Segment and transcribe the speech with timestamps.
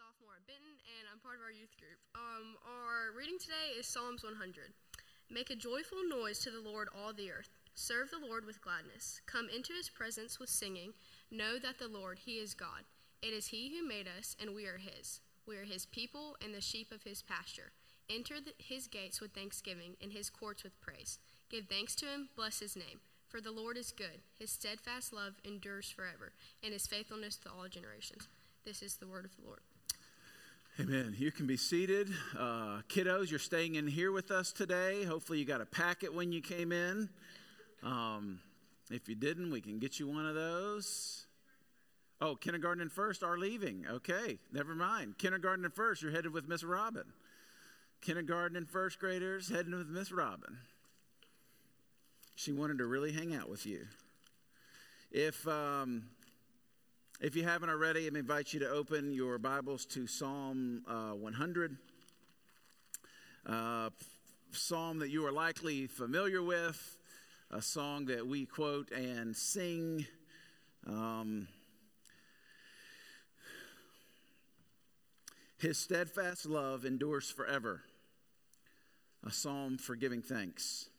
[0.00, 2.00] sophomore at Benton, and I'm part of our youth group.
[2.16, 4.72] Um, our reading today is Psalms 100.
[5.28, 7.52] Make a joyful noise to the Lord, all the earth.
[7.76, 9.20] Serve the Lord with gladness.
[9.28, 10.96] Come into his presence with singing.
[11.28, 12.88] Know that the Lord, he is God.
[13.20, 15.20] It is he who made us, and we are his.
[15.44, 17.76] We are his people and the sheep of his pasture.
[18.08, 21.18] Enter the, his gates with thanksgiving and his courts with praise.
[21.50, 23.04] Give thanks to him, bless his name.
[23.28, 24.24] For the Lord is good.
[24.38, 26.32] His steadfast love endures forever,
[26.64, 28.28] and his faithfulness to all generations.
[28.64, 29.60] This is the word of the Lord.
[30.80, 31.14] Amen.
[31.18, 32.08] You can be seated.
[32.38, 35.04] Uh, kiddos, you're staying in here with us today.
[35.04, 37.10] Hopefully, you got a packet when you came in.
[37.82, 38.40] Um,
[38.90, 41.26] if you didn't, we can get you one of those.
[42.22, 43.84] Oh, kindergarten and first are leaving.
[43.90, 45.18] Okay, never mind.
[45.18, 47.12] Kindergarten and first, you're headed with Miss Robin.
[48.00, 50.56] Kindergarten and first graders heading with Miss Robin.
[52.36, 53.86] She wanted to really hang out with you.
[55.10, 56.04] If um,
[57.20, 61.76] if you haven't already, I invite you to open your Bibles to Psalm uh, 100.
[63.46, 63.90] Uh,
[64.52, 66.96] psalm that you are likely familiar with,
[67.50, 70.06] a song that we quote and sing.
[70.86, 71.48] Um,
[75.58, 77.82] His steadfast love endures forever.
[79.26, 80.89] A psalm for giving thanks.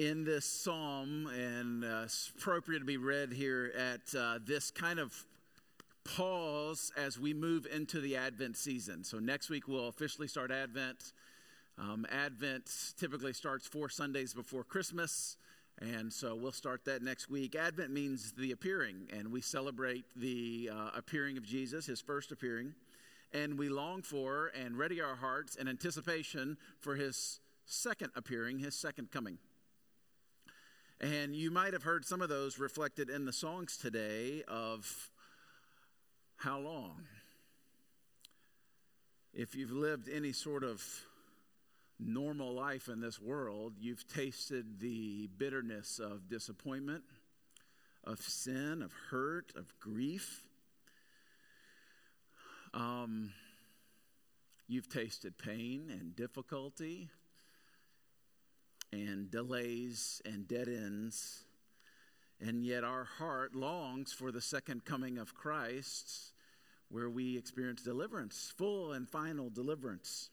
[0.00, 4.98] In this psalm, and uh, it's appropriate to be read here at uh, this kind
[4.98, 5.26] of
[6.04, 9.04] pause as we move into the Advent season.
[9.04, 11.12] So, next week we'll officially start Advent.
[11.76, 15.36] Um, Advent typically starts four Sundays before Christmas,
[15.82, 17.54] and so we'll start that next week.
[17.54, 22.72] Advent means the appearing, and we celebrate the uh, appearing of Jesus, his first appearing,
[23.34, 28.74] and we long for and ready our hearts in anticipation for his second appearing, his
[28.74, 29.36] second coming.
[31.00, 35.10] And you might have heard some of those reflected in the songs today of
[36.36, 37.04] how long?
[39.32, 40.84] If you've lived any sort of
[41.98, 47.04] normal life in this world, you've tasted the bitterness of disappointment,
[48.04, 50.42] of sin, of hurt, of grief.
[52.74, 53.32] Um,
[54.68, 57.08] you've tasted pain and difficulty
[58.92, 61.44] and delays and dead ends.
[62.40, 66.32] And yet our heart longs for the second coming of Christ,
[66.88, 70.30] where we experience deliverance, full and final deliverance.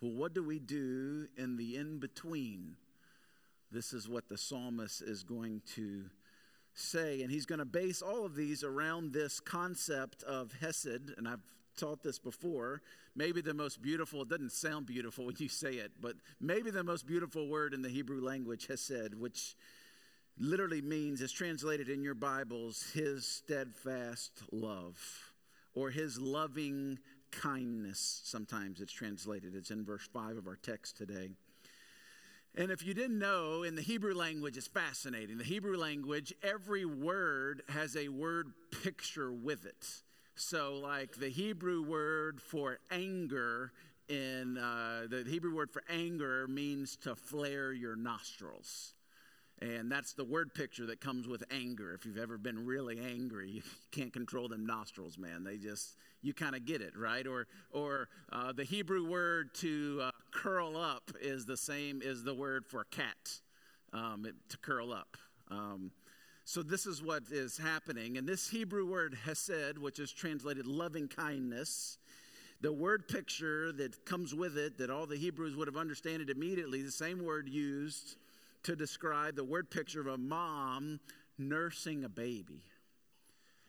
[0.00, 2.76] Well, what do we do in the in between?
[3.70, 6.06] This is what the psalmist is going to
[6.74, 7.22] say.
[7.22, 11.12] And he's going to base all of these around this concept of Hesed.
[11.18, 11.44] And I've
[11.80, 12.82] taught this before.
[13.16, 16.84] Maybe the most beautiful, it doesn't sound beautiful when you say it, but maybe the
[16.84, 19.56] most beautiful word in the Hebrew language, hesed, which
[20.38, 24.98] literally means, is translated in your Bibles, his steadfast love
[25.74, 26.98] or his loving
[27.30, 28.22] kindness.
[28.24, 29.54] Sometimes it's translated.
[29.54, 31.30] It's in verse 5 of our text today.
[32.56, 35.38] And if you didn't know, in the Hebrew language, it's fascinating.
[35.38, 38.52] The Hebrew language, every word has a word
[38.82, 39.86] picture with it.
[40.40, 43.72] So, like the Hebrew word for anger
[44.08, 48.94] in uh, the Hebrew word for anger means to flare your nostrils.
[49.60, 51.92] And that's the word picture that comes with anger.
[51.92, 53.62] If you've ever been really angry, you
[53.92, 55.44] can't control them nostrils, man.
[55.44, 57.26] They just, you kind of get it, right?
[57.26, 62.34] Or, or uh, the Hebrew word to uh, curl up is the same as the
[62.34, 63.40] word for cat,
[63.92, 65.18] um, it, to curl up.
[65.50, 65.90] Um,
[66.44, 68.16] so, this is what is happening.
[68.16, 71.98] And this Hebrew word hesed, which is translated loving kindness,
[72.60, 76.82] the word picture that comes with it, that all the Hebrews would have understood immediately,
[76.82, 78.16] the same word used
[78.64, 81.00] to describe the word picture of a mom
[81.38, 82.62] nursing a baby.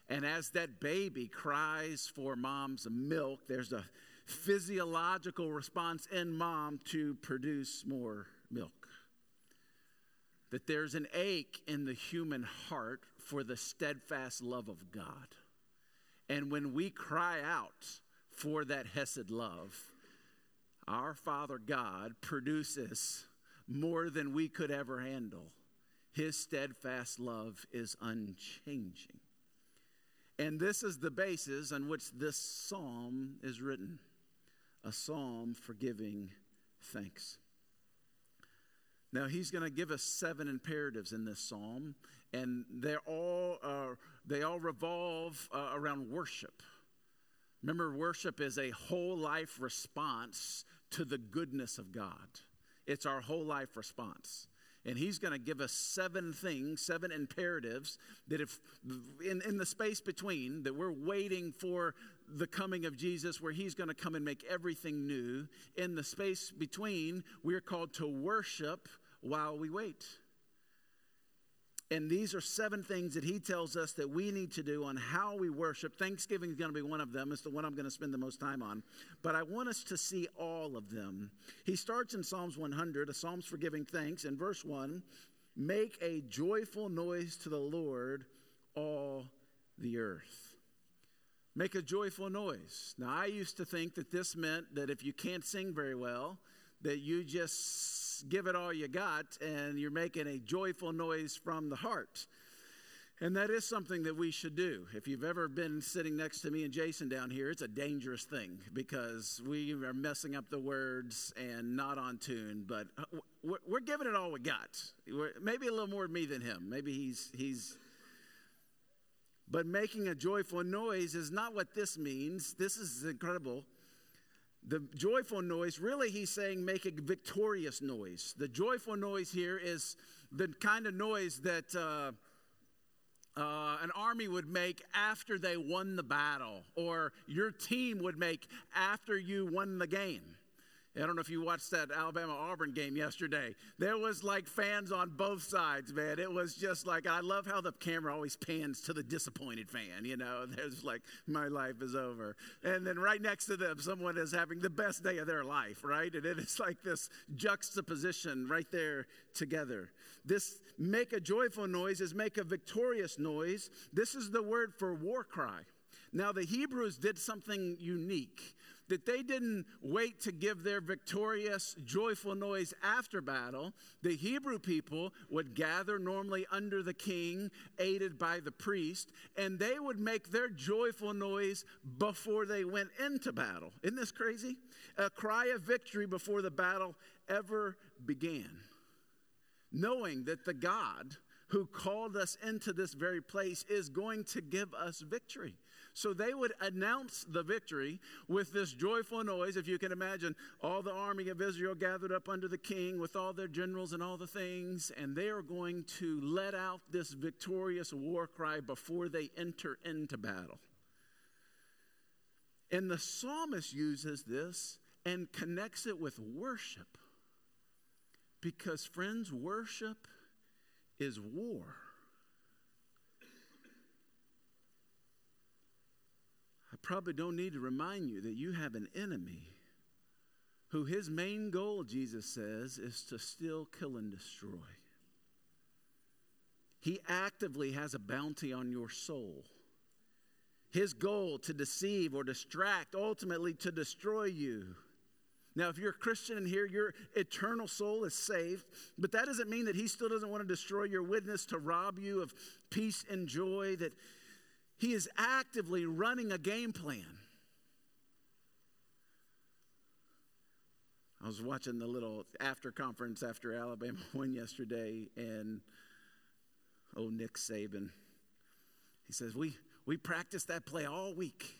[0.09, 3.85] And as that baby cries for mom's milk, there's a
[4.25, 8.80] physiological response in mom to produce more milk
[10.51, 15.27] that there's an ache in the human heart for the steadfast love of God.
[16.29, 17.99] And when we cry out
[18.31, 19.77] for that Hesed love,
[20.87, 23.25] our Father God produces
[23.67, 25.51] more than we could ever handle.
[26.13, 29.19] His steadfast love is unchanging.
[30.37, 33.99] And this is the basis on which this psalm is written
[34.83, 36.31] a psalm for giving
[36.81, 37.37] thanks.
[39.13, 41.95] Now, he's going to give us seven imperatives in this psalm,
[42.33, 46.63] and they're all, uh, they all revolve uh, around worship.
[47.61, 52.39] Remember, worship is a whole life response to the goodness of God.
[52.87, 54.47] It's our whole life response.
[54.83, 57.99] And he's going to give us seven things, seven imperatives
[58.29, 58.59] that if
[59.23, 61.93] in, in the space between that we're waiting for
[62.27, 65.47] the coming of Jesus where he's going to come and make everything new.
[65.75, 68.87] In the space between, we're called to worship
[69.21, 70.05] while we wait.
[71.91, 74.95] And these are seven things that he tells us that we need to do on
[74.95, 75.99] how we worship.
[75.99, 77.33] Thanksgiving is going to be one of them.
[77.33, 78.81] It's the one I'm going to spend the most time on.
[79.21, 81.31] But I want us to see all of them.
[81.65, 84.23] He starts in Psalms 100, a Psalms for giving thanks.
[84.23, 85.03] In verse 1,
[85.57, 88.23] make a joyful noise to the Lord,
[88.73, 89.25] all
[89.77, 90.55] the earth.
[91.57, 92.95] Make a joyful noise.
[92.97, 96.37] Now, I used to think that this meant that if you can't sing very well,
[96.83, 101.69] that you just give it all you got and you're making a joyful noise from
[101.69, 102.25] the heart.
[103.23, 104.87] And that is something that we should do.
[104.95, 108.23] If you've ever been sitting next to me and Jason down here, it's a dangerous
[108.23, 112.65] thing because we are messing up the words and not on tune.
[112.67, 113.03] But uh,
[113.43, 114.81] we're, giving it all we got.
[115.39, 116.65] Maybe a little more me than him.
[116.67, 117.77] Maybe he's he's.
[119.51, 122.55] But making a joyful noise is not what this means.
[122.55, 123.65] This is incredible.
[124.67, 128.35] The joyful noise, really, he's saying make a victorious noise.
[128.37, 129.97] The joyful noise here is
[130.31, 132.11] the kind of noise that uh,
[133.39, 138.47] uh, an army would make after they won the battle, or your team would make
[138.75, 140.35] after you won the game.
[140.95, 143.55] I don't know if you watched that Alabama Auburn game yesterday.
[143.79, 146.19] There was like fans on both sides, man.
[146.19, 150.03] It was just like, I love how the camera always pans to the disappointed fan,
[150.03, 150.45] you know.
[150.49, 152.35] There's like, my life is over.
[152.63, 155.81] And then right next to them, someone is having the best day of their life,
[155.85, 156.13] right?
[156.13, 159.91] And it is like this juxtaposition right there together.
[160.25, 163.69] This make a joyful noise is make a victorious noise.
[163.93, 165.61] This is the word for war cry.
[166.13, 168.55] Now, the Hebrews did something unique
[168.91, 173.71] that they didn't wait to give their victorious, joyful noise after battle.
[174.03, 179.79] The Hebrew people would gather normally under the king, aided by the priest, and they
[179.79, 181.63] would make their joyful noise
[181.99, 183.71] before they went into battle.
[183.81, 184.57] Isn't this crazy?
[184.97, 186.93] A cry of victory before the battle
[187.29, 188.51] ever began.
[189.71, 191.15] Knowing that the God
[191.47, 195.55] who called us into this very place is going to give us victory.
[195.93, 199.57] So they would announce the victory with this joyful noise.
[199.57, 203.15] If you can imagine, all the army of Israel gathered up under the king with
[203.15, 207.11] all their generals and all the things, and they are going to let out this
[207.11, 210.59] victorious war cry before they enter into battle.
[212.71, 216.97] And the psalmist uses this and connects it with worship.
[218.39, 220.07] Because, friends, worship
[220.99, 221.75] is war.
[226.81, 229.49] Probably don't need to remind you that you have an enemy
[230.69, 234.49] who his main goal, Jesus says, is to steal, kill, and destroy.
[236.79, 239.43] He actively has a bounty on your soul.
[240.71, 244.75] His goal to deceive or distract, ultimately to destroy you.
[245.53, 248.65] Now, if you're a Christian in here, your eternal soul is saved,
[248.97, 251.99] but that doesn't mean that he still doesn't want to destroy your witness to rob
[251.99, 252.33] you of
[252.69, 253.91] peace and joy, that
[254.81, 257.05] he is actively running a game plan.
[261.23, 265.61] I was watching the little after conference after Alabama won yesterday, and
[266.97, 267.91] oh, Nick Saban,
[269.05, 271.57] he says, We, we practiced that play all week.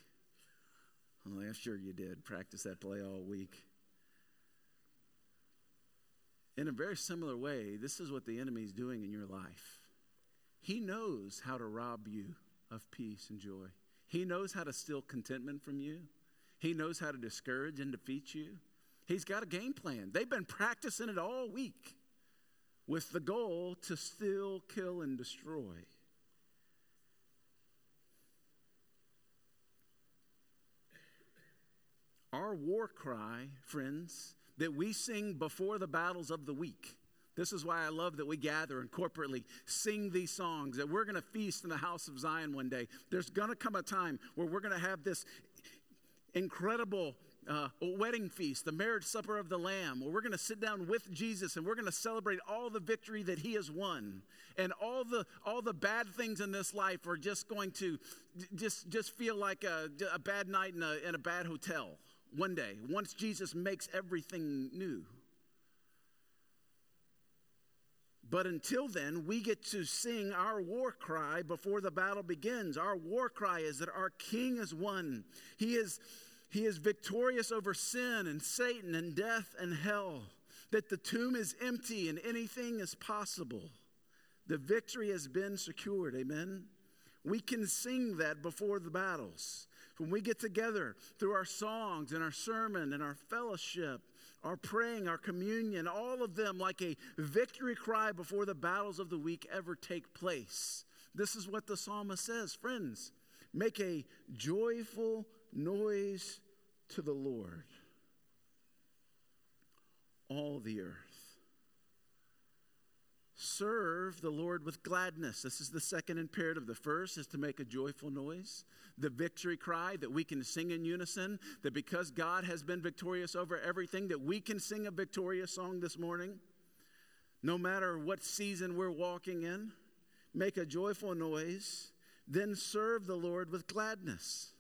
[1.24, 3.56] I'm like, sure you did practice that play all week.
[6.58, 9.78] In a very similar way, this is what the enemy is doing in your life.
[10.60, 12.34] He knows how to rob you
[12.72, 13.68] of peace and joy.
[14.08, 16.00] He knows how to steal contentment from you,
[16.60, 18.58] He knows how to discourage and defeat you.
[19.06, 20.12] He's got a game plan.
[20.14, 21.96] They've been practicing it all week
[22.88, 25.86] with the goal to steal, kill, and destroy.
[32.32, 36.96] Our war cry, friends, that we sing before the battles of the week
[37.42, 41.06] this is why I love that we gather and corporately sing these songs, that we're
[41.06, 42.88] going to feast in the house of Zion one day.
[43.10, 45.26] There's going to come a time where we're going to have this
[46.36, 47.16] incredible
[47.50, 50.88] uh, wedding feast, the marriage supper of the Lamb, where we're going to sit down
[50.88, 54.22] with Jesus and we're going to celebrate all the victory that He has won,
[54.60, 57.98] and all the all the bad things in this life are just going to
[58.54, 61.98] just just feel like a, a bad night in a, in a bad hotel
[62.38, 62.78] one day.
[62.88, 65.04] Once Jesus makes everything new.
[68.32, 72.78] But until then, we get to sing our war cry before the battle begins.
[72.78, 75.26] Our war cry is that our King is won.
[75.58, 76.00] He is,
[76.50, 80.24] he is victorious over sin and Satan and death and hell.
[80.72, 83.70] that the tomb is empty and anything is possible.
[84.48, 86.16] The victory has been secured.
[86.16, 86.64] Amen.
[87.24, 89.68] We can sing that before the battles.
[89.98, 94.02] When we get together through our songs and our sermon and our fellowship,
[94.44, 99.10] our praying, our communion, all of them like a victory cry before the battles of
[99.10, 100.86] the week ever take place.
[101.14, 103.12] This is what the psalmist says Friends,
[103.54, 106.40] make a joyful noise
[106.90, 107.66] to the Lord,
[110.30, 111.11] all the earth.
[113.44, 115.42] Serve the Lord with gladness.
[115.42, 116.68] This is the second imperative.
[116.68, 118.66] The first is to make a joyful noise.
[119.00, 123.36] The victory cry that we can sing in unison, that because God has been victorious
[123.36, 126.36] over everything, that we can sing a victorious song this morning,
[127.42, 129.72] no matter what season we're walking in.
[130.36, 131.94] Make a joyful noise,
[132.28, 134.52] then serve the Lord with gladness.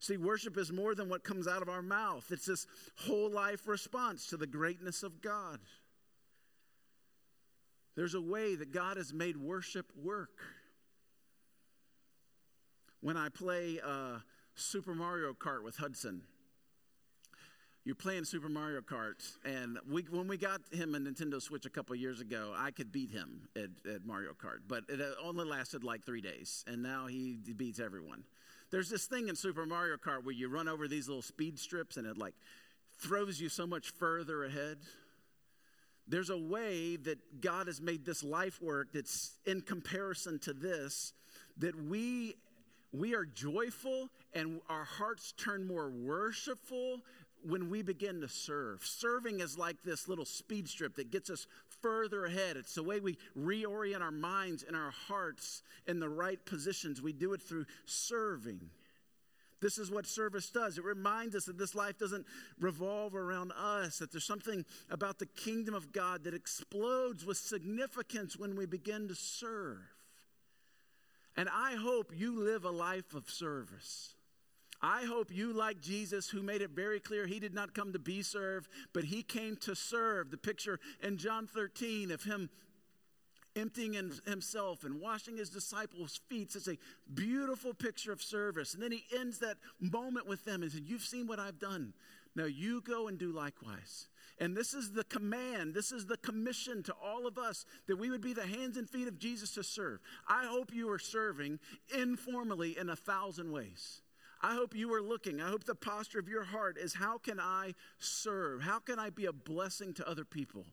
[0.00, 2.66] See, worship is more than what comes out of our mouth, it's this
[3.06, 5.60] whole life response to the greatness of God.
[7.96, 10.40] There's a way that God has made worship work.
[13.00, 14.18] When I play uh,
[14.54, 16.22] Super Mario Kart with Hudson,
[17.84, 21.70] you're playing Super Mario Kart, and we, when we got him a Nintendo Switch a
[21.70, 25.84] couple years ago, I could beat him at, at Mario Kart, but it only lasted
[25.84, 28.24] like three days, and now he beats everyone.
[28.70, 31.96] There's this thing in Super Mario Kart where you run over these little speed strips,
[31.96, 32.34] and it like
[32.98, 34.78] throws you so much further ahead.
[36.08, 41.12] There's a way that God has made this life work that's in comparison to this,
[41.58, 42.34] that we
[42.92, 47.02] we are joyful and our hearts turn more worshipful
[47.44, 48.84] when we begin to serve.
[48.84, 51.46] Serving is like this little speed strip that gets us
[51.82, 52.56] further ahead.
[52.56, 57.02] It's the way we reorient our minds and our hearts in the right positions.
[57.02, 58.70] We do it through serving.
[59.60, 60.78] This is what service does.
[60.78, 62.26] It reminds us that this life doesn't
[62.60, 68.36] revolve around us, that there's something about the kingdom of God that explodes with significance
[68.36, 69.78] when we begin to serve.
[71.36, 74.14] And I hope you live a life of service.
[74.80, 77.98] I hope you, like Jesus, who made it very clear he did not come to
[77.98, 80.30] be served, but he came to serve.
[80.30, 82.48] The picture in John 13 of him
[83.58, 83.94] emptying
[84.26, 86.54] himself and washing his disciples' feet.
[86.54, 86.78] It's a
[87.12, 88.74] beautiful picture of service.
[88.74, 91.92] And then he ends that moment with them and said, You've seen what I've done.
[92.34, 94.08] Now you go and do likewise.
[94.40, 98.08] And this is the command, this is the commission to all of us that we
[98.10, 99.98] would be the hands and feet of Jesus to serve.
[100.28, 101.58] I hope you are serving
[101.92, 104.02] informally in a thousand ways.
[104.40, 105.40] I hope you are looking.
[105.40, 108.62] I hope the posture of your heart is how can I serve?
[108.62, 110.64] How can I be a blessing to other people?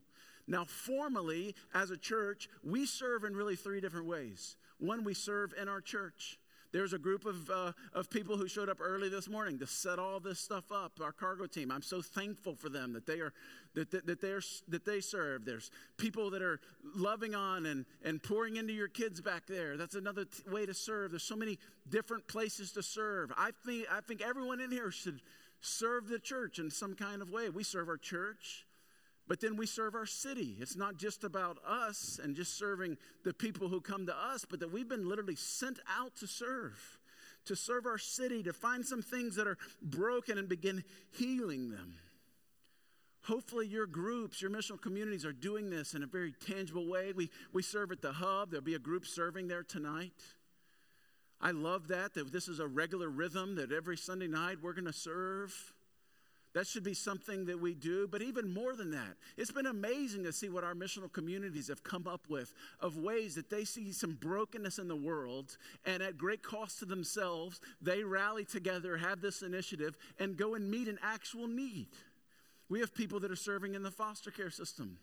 [0.48, 4.56] Now, formally, as a church, we serve in really three different ways.
[4.78, 6.38] One, we serve in our church.
[6.72, 9.98] There's a group of, uh, of people who showed up early this morning to set
[9.98, 11.00] all this stuff up.
[11.02, 11.70] Our cargo team.
[11.70, 13.32] I'm so thankful for them that they are
[13.74, 15.46] that, that, that they're that they serve.
[15.46, 16.60] There's people that are
[16.94, 19.76] loving on and, and pouring into your kids back there.
[19.78, 21.12] That's another t- way to serve.
[21.12, 23.32] There's so many different places to serve.
[23.38, 25.22] I think I think everyone in here should
[25.62, 27.48] serve the church in some kind of way.
[27.48, 28.65] We serve our church.
[29.28, 30.56] But then we serve our city.
[30.60, 34.60] It's not just about us and just serving the people who come to us, but
[34.60, 36.98] that we've been literally sent out to serve,
[37.46, 41.94] to serve our city, to find some things that are broken and begin healing them.
[43.24, 47.12] Hopefully, your groups, your missional communities are doing this in a very tangible way.
[47.12, 50.22] We, we serve at the hub, there'll be a group serving there tonight.
[51.40, 54.86] I love that, that this is a regular rhythm, that every Sunday night we're going
[54.86, 55.74] to serve.
[56.56, 58.08] That should be something that we do.
[58.08, 61.84] But even more than that, it's been amazing to see what our missional communities have
[61.84, 66.16] come up with of ways that they see some brokenness in the world, and at
[66.16, 70.98] great cost to themselves, they rally together, have this initiative, and go and meet an
[71.02, 71.88] actual need.
[72.70, 74.96] We have people that are serving in the foster care system.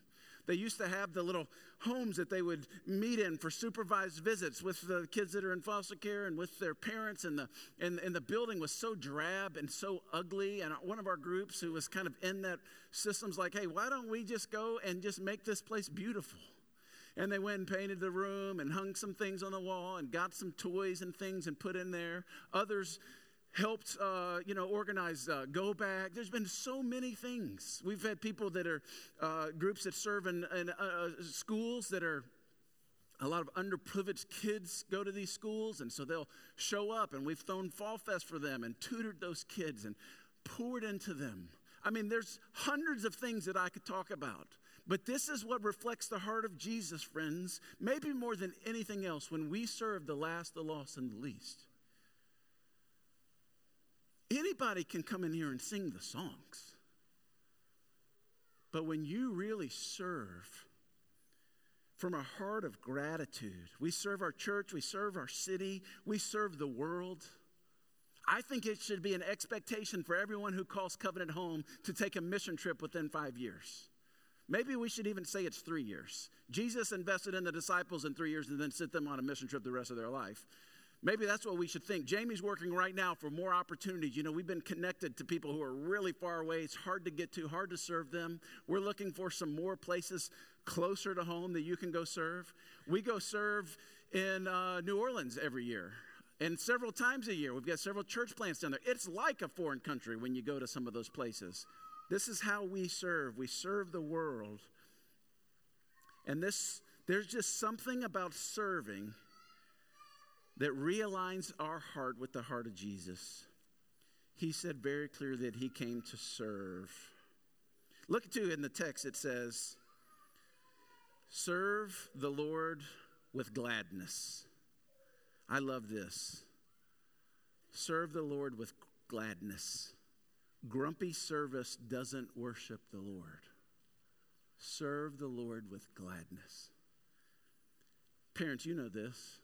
[0.46, 1.48] They used to have the little
[1.80, 5.62] homes that they would meet in for supervised visits with the kids that are in
[5.62, 7.24] foster care and with their parents.
[7.24, 10.62] And the, and, and the building was so drab and so ugly.
[10.62, 12.60] And one of our groups who was kind of in that
[12.92, 16.40] system's like, hey, why don't we just go and just make this place beautiful?
[17.16, 20.12] And they went and painted the room and hung some things on the wall and
[20.12, 22.26] got some toys and things and put in there.
[22.54, 23.00] Others
[23.54, 26.14] helped, uh, you know, organize uh, Go Back.
[26.14, 27.82] There's been so many things.
[27.86, 28.82] We've had people that are
[29.22, 32.24] uh, groups that serve in, in uh, uh, schools that are
[33.22, 37.26] a lot of underprivileged kids go to these schools, and so they'll show up, and
[37.26, 39.96] we've thrown Fall Fest for them and tutored those kids and
[40.44, 41.50] poured into them.
[41.86, 44.48] I mean, there's hundreds of things that I could talk about.
[44.86, 49.32] But this is what reflects the heart of Jesus, friends, maybe more than anything else,
[49.32, 51.64] when we serve the last, the lost, and the least.
[54.32, 56.74] Anybody can come in here and sing the songs.
[58.72, 60.50] But when you really serve
[61.96, 66.58] from a heart of gratitude, we serve our church, we serve our city, we serve
[66.58, 67.24] the world.
[68.28, 72.16] I think it should be an expectation for everyone who calls Covenant home to take
[72.16, 73.90] a mission trip within five years.
[74.50, 76.30] Maybe we should even say it's three years.
[76.52, 79.48] Jesus invested in the disciples in three years and then sent them on a mission
[79.48, 80.46] trip the rest of their life.
[81.06, 82.06] Maybe that's what we should think.
[82.06, 84.16] Jamie's working right now for more opportunities.
[84.16, 86.62] You know, we've been connected to people who are really far away.
[86.62, 88.40] It's hard to get to, hard to serve them.
[88.68, 90.30] We're looking for some more places
[90.64, 92.54] closer to home that you can go serve.
[92.88, 93.78] We go serve
[94.14, 95.92] in uh, New Orleans every year.
[96.40, 98.80] And several times a year, we've got several church plants down there.
[98.86, 101.66] It's like a foreign country when you go to some of those places.
[102.10, 103.38] This is how we serve.
[103.38, 104.62] We serve the world.
[106.26, 109.14] And this, there's just something about serving
[110.58, 113.46] that realigns our heart with the heart of Jesus.
[114.36, 116.92] He said very clear that he came to serve.
[118.08, 119.76] Look to in the text, it says,
[121.30, 122.82] Serve the Lord
[123.34, 124.46] with gladness.
[125.50, 126.44] I love this.
[127.72, 128.74] Serve the Lord with
[129.08, 129.94] gladness.
[130.70, 133.42] Grumpy service doesn't worship the Lord.
[134.58, 136.70] Serve the Lord with gladness.
[138.34, 139.40] Parents, you know this.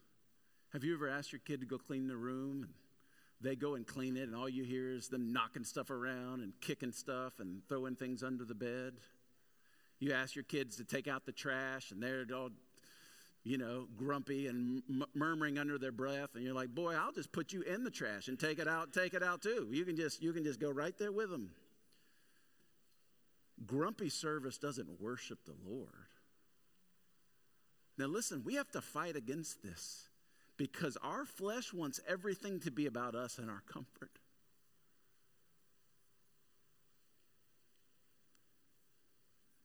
[0.72, 2.62] Have you ever asked your kid to go clean the room?
[2.62, 2.72] And
[3.40, 6.52] they go and clean it, and all you hear is them knocking stuff around and
[6.60, 8.94] kicking stuff and throwing things under the bed.
[9.98, 12.50] You ask your kids to take out the trash, and they're all,
[13.42, 17.32] you know, grumpy and m- murmuring under their breath, and you're like, "Boy, I'll just
[17.32, 19.68] put you in the trash and take it out, take it out too.
[19.72, 21.50] You can just, you can just go right there with them."
[23.66, 25.88] Grumpy service doesn't worship the Lord.
[27.98, 30.09] Now, listen, we have to fight against this
[30.60, 34.10] because our flesh wants everything to be about us and our comfort.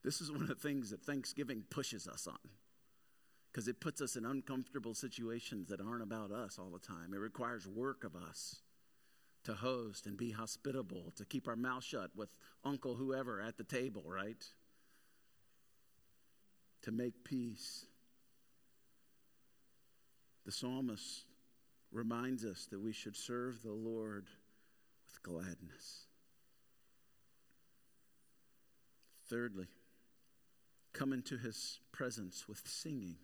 [0.02, 2.38] This is one of the things that Thanksgiving pushes us on
[3.52, 7.12] because it puts us in uncomfortable situations that aren't about us all the time.
[7.12, 8.62] It requires work of us
[9.44, 12.30] to host and be hospitable, to keep our mouth shut with
[12.64, 14.42] Uncle whoever at the table, right?
[16.84, 17.84] To make peace.
[20.46, 21.24] The psalmist
[21.90, 24.28] reminds us that we should serve the Lord
[25.08, 26.06] with gladness.
[29.28, 29.66] Thirdly,
[30.92, 33.16] come into his presence with singing.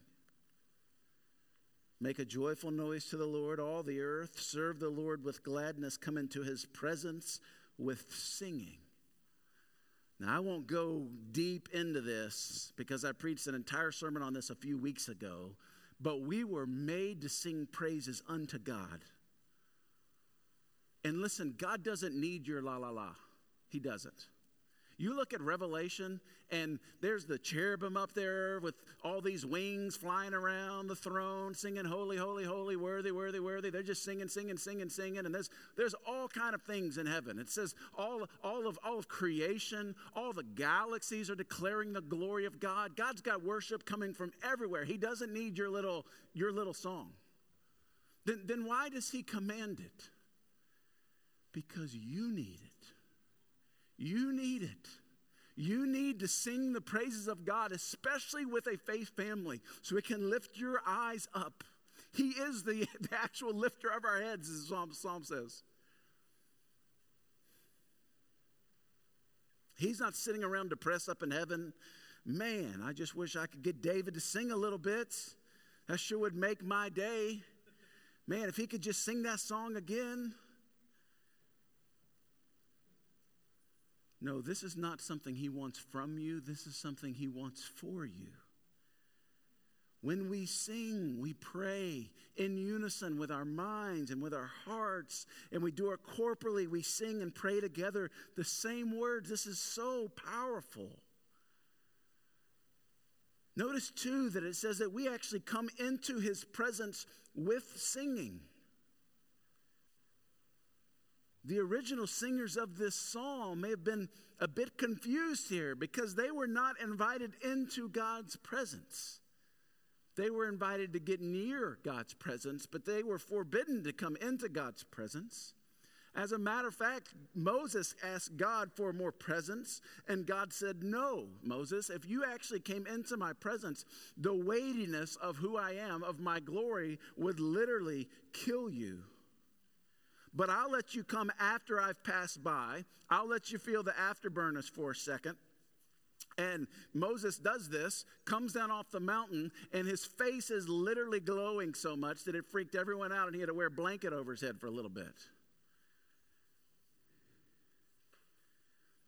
[2.00, 4.40] Make a joyful noise to the Lord, all the earth.
[4.40, 5.96] Serve the Lord with gladness.
[5.96, 7.38] Come into his presence
[7.78, 8.78] with singing.
[10.18, 14.50] Now, I won't go deep into this because I preached an entire sermon on this
[14.50, 15.52] a few weeks ago
[16.02, 19.04] but we were made to sing praises unto God.
[21.04, 23.10] And listen, God doesn't need your la la la.
[23.68, 24.26] He doesn't.
[25.02, 26.20] You look at Revelation,
[26.52, 31.84] and there's the cherubim up there with all these wings flying around the throne, singing
[31.84, 35.96] "Holy, holy, holy, worthy, worthy, worthy." They're just singing, singing, singing, singing, and there's there's
[36.06, 37.40] all kind of things in heaven.
[37.40, 42.44] It says all all of all of creation, all the galaxies are declaring the glory
[42.44, 42.94] of God.
[42.94, 44.84] God's got worship coming from everywhere.
[44.84, 47.10] He doesn't need your little your little song.
[48.24, 50.10] Then then why does He command it?
[51.52, 52.71] Because you need it.
[53.96, 54.88] You need it.
[55.54, 60.04] You need to sing the praises of God, especially with a faith family, so it
[60.04, 61.62] can lift your eyes up.
[62.14, 65.62] He is the, the actual lifter of our heads, as Psalm, Psalm says.
[69.76, 71.72] He's not sitting around depressed up in heaven.
[72.24, 75.14] Man, I just wish I could get David to sing a little bit.
[75.88, 77.42] That sure would make my day.
[78.28, 80.34] Man, if he could just sing that song again.
[84.22, 88.06] No, this is not something He wants from you, this is something He wants for
[88.06, 88.28] you.
[90.00, 95.62] When we sing, we pray in unison with our minds and with our hearts, and
[95.62, 96.66] we do it corporally.
[96.66, 99.28] We sing and pray together the same words.
[99.28, 100.90] This is so powerful.
[103.54, 108.40] Notice too that it says that we actually come into his presence with singing.
[111.44, 116.30] The original singers of this psalm may have been a bit confused here because they
[116.30, 119.20] were not invited into God's presence.
[120.16, 124.48] They were invited to get near God's presence, but they were forbidden to come into
[124.48, 125.54] God's presence.
[126.14, 131.28] As a matter of fact, Moses asked God for more presence, and God said, No,
[131.42, 133.86] Moses, if you actually came into my presence,
[134.18, 139.04] the weightiness of who I am, of my glory, would literally kill you.
[140.34, 142.84] But I'll let you come after I've passed by.
[143.10, 145.36] I'll let you feel the afterburners for a second.
[146.38, 151.74] And Moses does this, comes down off the mountain, and his face is literally glowing
[151.74, 154.32] so much that it freaked everyone out, and he had to wear a blanket over
[154.32, 155.12] his head for a little bit.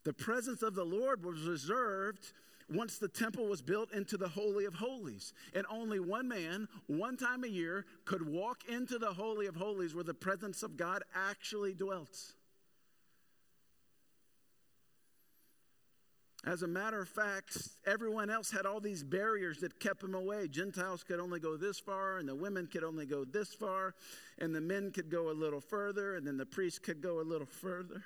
[0.04, 2.32] The presence of the Lord was reserved
[2.72, 5.32] once the temple was built into the Holy of Holies.
[5.54, 9.94] And only one man, one time a year, could walk into the Holy of Holies
[9.94, 12.34] where the presence of God actually dwelt.
[16.46, 20.46] As a matter of fact, everyone else had all these barriers that kept them away.
[20.46, 23.94] Gentiles could only go this far, and the women could only go this far,
[24.38, 27.22] and the men could go a little further, and then the priests could go a
[27.22, 28.04] little further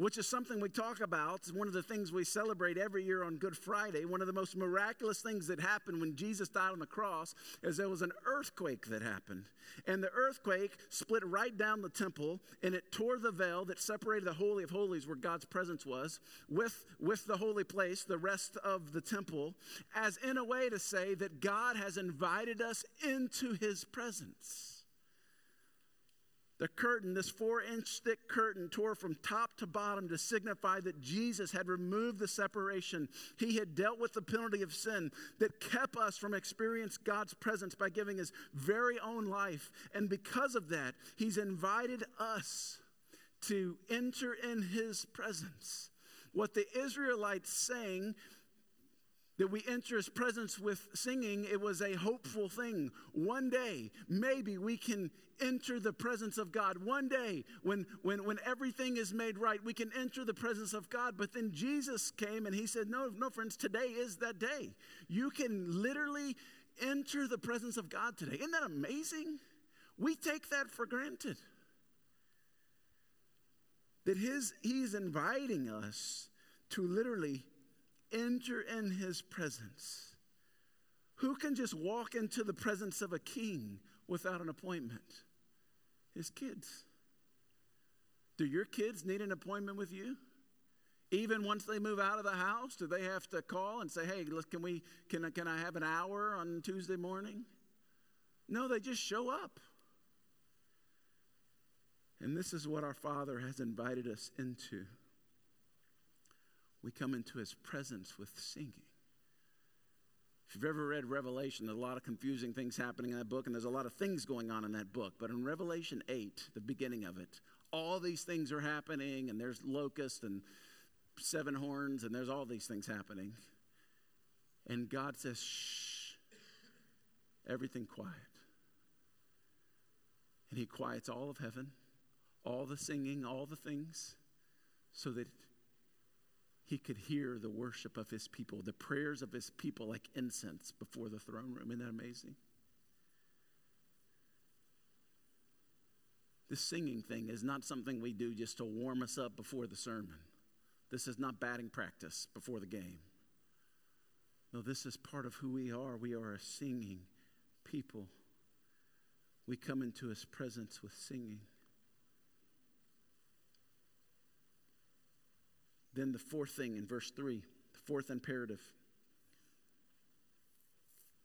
[0.00, 1.40] which is something we talk about.
[1.52, 4.06] One of the things we celebrate every year on Good Friday.
[4.06, 7.76] One of the most miraculous things that happened when Jesus died on the cross is
[7.76, 9.44] there was an earthquake that happened.
[9.86, 14.26] And the earthquake split right down the temple and it tore the veil that separated
[14.26, 18.56] the Holy of Holies where God's presence was with, with the holy place, the rest
[18.64, 19.54] of the temple,
[19.94, 24.79] as in a way to say that God has invited us into his presence.
[26.60, 31.00] The curtain, this four inch thick curtain, tore from top to bottom to signify that
[31.00, 33.08] Jesus had removed the separation.
[33.38, 37.74] He had dealt with the penalty of sin that kept us from experiencing God's presence
[37.74, 39.72] by giving his very own life.
[39.94, 42.78] And because of that, he's invited us
[43.48, 45.88] to enter in his presence.
[46.32, 48.14] What the Israelites sang
[49.40, 52.90] that we enter his presence with singing, it was a hopeful thing.
[53.12, 56.84] One day, maybe we can enter the presence of God.
[56.84, 60.90] One day, when, when, when everything is made right, we can enter the presence of
[60.90, 61.14] God.
[61.16, 64.74] But then Jesus came and he said, No, no, friends, today is that day.
[65.08, 66.36] You can literally
[66.82, 68.36] enter the presence of God today.
[68.36, 69.38] Isn't that amazing?
[69.98, 71.38] We take that for granted.
[74.04, 76.28] That his, he's inviting us
[76.72, 77.42] to literally
[78.12, 80.16] enter in his presence.
[81.16, 85.24] Who can just walk into the presence of a king without an appointment?
[86.14, 86.84] His kids.
[88.38, 90.16] Do your kids need an appointment with you?
[91.10, 94.06] Even once they move out of the house, do they have to call and say,
[94.06, 97.44] "Hey, can we can can I have an hour on Tuesday morning?"
[98.48, 99.60] No, they just show up.
[102.20, 104.86] And this is what our Father has invited us into
[106.82, 108.72] we come into his presence with singing.
[110.48, 113.46] If you've ever read Revelation, there's a lot of confusing things happening in that book,
[113.46, 115.12] and there's a lot of things going on in that book.
[115.20, 117.40] But in Revelation 8, the beginning of it,
[117.72, 120.42] all these things are happening, and there's locusts and
[121.18, 123.34] seven horns, and there's all these things happening.
[124.66, 126.14] And God says, shh,
[127.48, 128.10] everything quiet.
[130.50, 131.68] And He quiets all of heaven,
[132.44, 134.16] all the singing, all the things,
[134.92, 135.28] so that
[136.70, 140.70] he could hear the worship of his people, the prayers of his people like incense
[140.70, 141.72] before the throne room.
[141.72, 142.36] Isn't that amazing?
[146.48, 149.74] This singing thing is not something we do just to warm us up before the
[149.74, 150.14] sermon.
[150.92, 153.00] This is not batting practice before the game.
[154.52, 155.96] No, this is part of who we are.
[155.96, 157.00] We are a singing
[157.64, 158.06] people.
[159.48, 161.40] We come into his presence with singing.
[165.94, 168.60] Then the fourth thing in verse 3, the fourth imperative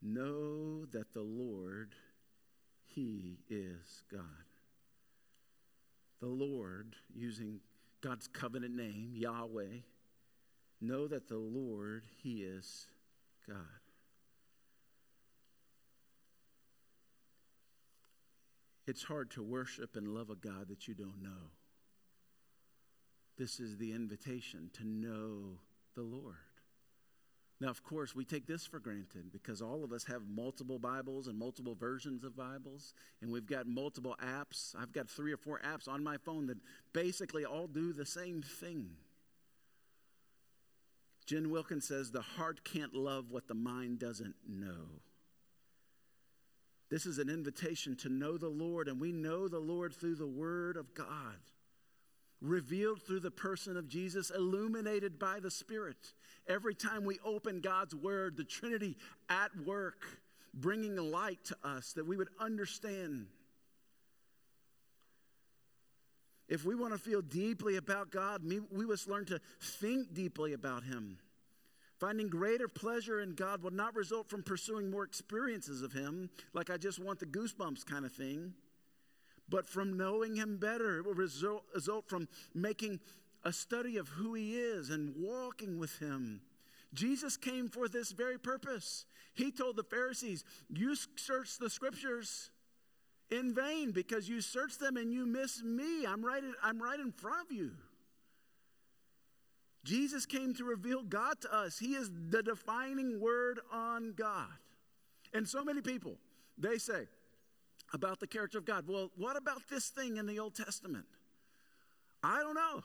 [0.02, 1.94] know that the Lord,
[2.94, 4.22] He is God.
[6.20, 7.60] The Lord, using
[8.00, 9.80] God's covenant name, Yahweh,
[10.80, 12.88] know that the Lord, He is
[13.46, 13.56] God.
[18.86, 21.50] It's hard to worship and love a God that you don't know.
[23.38, 25.58] This is the invitation to know
[25.94, 26.36] the Lord.
[27.60, 31.26] Now, of course, we take this for granted because all of us have multiple Bibles
[31.26, 34.74] and multiple versions of Bibles, and we've got multiple apps.
[34.78, 36.58] I've got three or four apps on my phone that
[36.92, 38.90] basically all do the same thing.
[41.24, 45.00] Jen Wilkins says, The heart can't love what the mind doesn't know.
[46.90, 50.26] This is an invitation to know the Lord, and we know the Lord through the
[50.26, 51.36] Word of God
[52.40, 55.96] revealed through the person of Jesus, illuminated by the Spirit.
[56.48, 58.96] Every time we open God's Word, the Trinity
[59.28, 60.04] at work,
[60.54, 63.26] bringing light to us that we would understand.
[66.48, 70.84] If we want to feel deeply about God, we must learn to think deeply about
[70.84, 71.18] Him.
[71.98, 76.70] Finding greater pleasure in God will not result from pursuing more experiences of Him, like
[76.70, 78.52] I just want the goosebumps kind of thing
[79.48, 80.98] but from knowing Him better.
[80.98, 83.00] It will result, result from making
[83.44, 86.40] a study of who He is and walking with Him.
[86.94, 89.04] Jesus came for this very purpose.
[89.34, 92.50] He told the Pharisees, You search the scriptures
[93.30, 96.06] in vain because you search them and you miss me.
[96.06, 97.72] I'm right, I'm right in front of you.
[99.84, 101.78] Jesus came to reveal God to us.
[101.78, 104.48] He is the defining word on God.
[105.32, 106.16] And so many people,
[106.58, 107.06] they say
[107.92, 111.06] about the character of God, well, what about this thing in the Old Testament?
[112.22, 112.82] I don't know.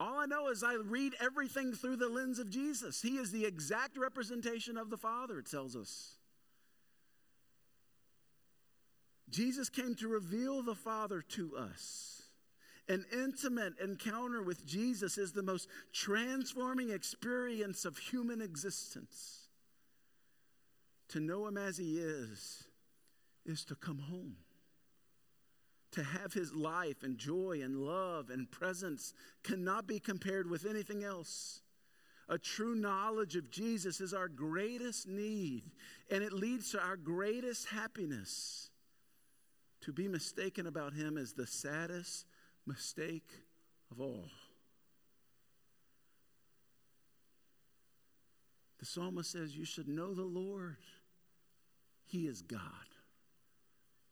[0.00, 3.00] All I know is I read everything through the lens of Jesus.
[3.00, 6.16] He is the exact representation of the Father, it tells us.
[9.30, 12.22] Jesus came to reveal the Father to us.
[12.88, 19.46] An intimate encounter with Jesus is the most transforming experience of human existence.
[21.10, 22.64] To know Him as He is,
[23.44, 24.36] is to come home.
[25.92, 31.04] To have His life and joy and love and presence cannot be compared with anything
[31.04, 31.60] else.
[32.28, 35.64] A true knowledge of Jesus is our greatest need,
[36.10, 38.70] and it leads to our greatest happiness.
[39.82, 42.26] To be mistaken about him is the saddest
[42.66, 43.28] mistake
[43.90, 44.30] of all.
[48.78, 50.76] The psalmist says, You should know the Lord.
[52.04, 52.60] He is God.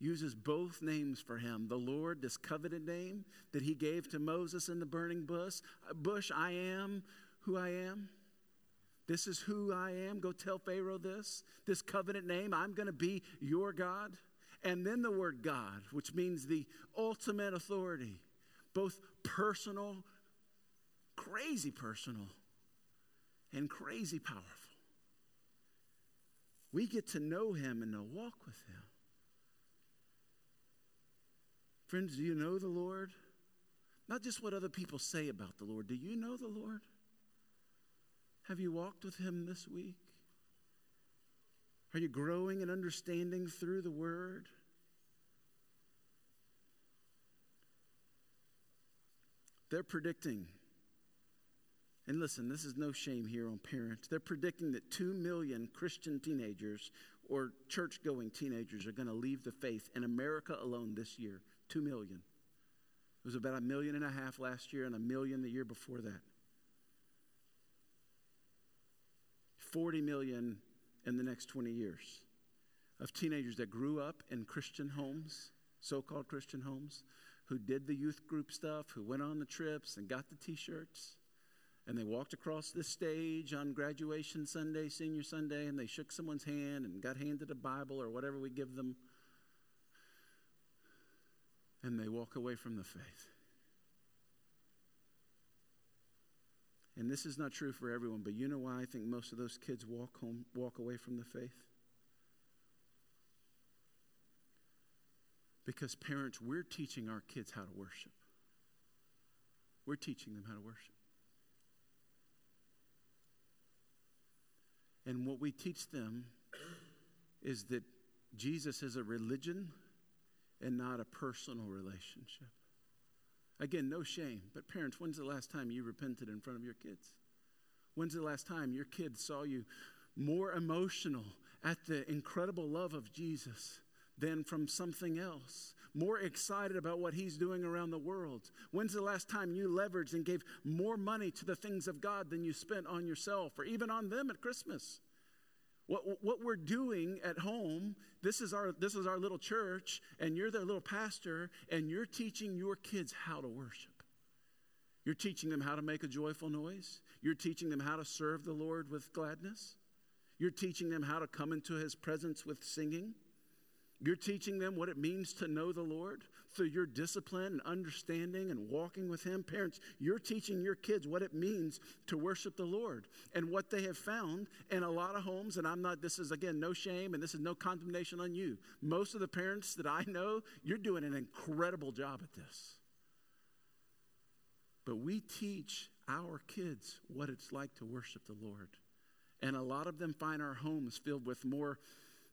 [0.00, 1.68] Uses both names for him.
[1.68, 5.56] The Lord, this coveted name that he gave to Moses in the burning bush,
[5.88, 7.02] uh, bush I am
[7.40, 8.08] who I am.
[9.06, 10.20] This is who I am.
[10.20, 11.42] Go tell Pharaoh this.
[11.66, 14.16] This covenant name, I'm going to be your God.
[14.62, 18.20] And then the word God, which means the ultimate authority,
[18.72, 20.04] both personal,
[21.16, 22.28] crazy personal,
[23.52, 24.44] and crazy powerful.
[26.72, 28.82] We get to know him and to walk with him.
[31.90, 33.11] Friends, do you know the Lord?
[34.09, 35.88] Not just what other people say about the Lord.
[35.88, 36.83] Do you know the Lord?
[38.46, 39.96] Have you walked with him this week?
[41.92, 44.46] Are you growing in understanding through the Word?
[49.72, 50.46] They're predicting,
[52.07, 54.07] and listen, this is no shame here on parents.
[54.07, 56.92] They're predicting that 2 million Christian teenagers
[57.29, 61.40] or church going teenagers are going to leave the faith in America alone this year.
[61.70, 62.20] 2 million.
[63.24, 65.64] It was about a million and a half last year and a million the year
[65.64, 66.20] before that.
[69.59, 70.59] 40 million
[71.06, 72.20] in the next 20 years
[73.00, 77.02] of teenagers that grew up in Christian homes, so called Christian homes,
[77.46, 80.54] who did the youth group stuff, who went on the trips and got the t
[80.54, 81.16] shirts.
[81.87, 86.44] And they walked across the stage on graduation Sunday, senior Sunday, and they shook someone's
[86.44, 88.96] hand and got handed a Bible or whatever we give them.
[91.82, 93.28] And they walk away from the faith.
[96.98, 99.38] And this is not true for everyone, but you know why I think most of
[99.38, 101.54] those kids walk home, walk away from the faith?
[105.64, 108.12] Because parents, we're teaching our kids how to worship.
[109.86, 110.92] We're teaching them how to worship.
[115.06, 116.26] And what we teach them
[117.42, 117.82] is that
[118.36, 119.70] Jesus is a religion
[120.62, 122.48] and not a personal relationship.
[123.60, 124.42] Again, no shame.
[124.54, 127.12] But parents, when's the last time you repented in front of your kids?
[127.94, 129.64] When's the last time your kids saw you
[130.16, 131.24] more emotional
[131.62, 133.80] at the incredible love of Jesus
[134.18, 135.74] than from something else?
[135.92, 138.50] More excited about what he's doing around the world?
[138.70, 142.30] When's the last time you leveraged and gave more money to the things of God
[142.30, 145.00] than you spent on yourself or even on them at Christmas?
[145.90, 150.37] What, what we're doing at home, this is, our, this is our little church, and
[150.37, 154.05] you're their little pastor, and you're teaching your kids how to worship.
[155.05, 157.00] You're teaching them how to make a joyful noise.
[157.22, 159.74] You're teaching them how to serve the Lord with gladness.
[160.38, 163.14] You're teaching them how to come into his presence with singing.
[164.00, 166.22] You're teaching them what it means to know the Lord
[166.54, 169.42] through your discipline and understanding and walking with Him.
[169.42, 173.06] Parents, you're teaching your kids what it means to worship the Lord.
[173.34, 176.32] And what they have found in a lot of homes, and I'm not, this is
[176.32, 178.58] again no shame and this is no condemnation on you.
[178.82, 182.74] Most of the parents that I know, you're doing an incredible job at this.
[184.84, 188.68] But we teach our kids what it's like to worship the Lord.
[189.42, 191.78] And a lot of them find our homes filled with more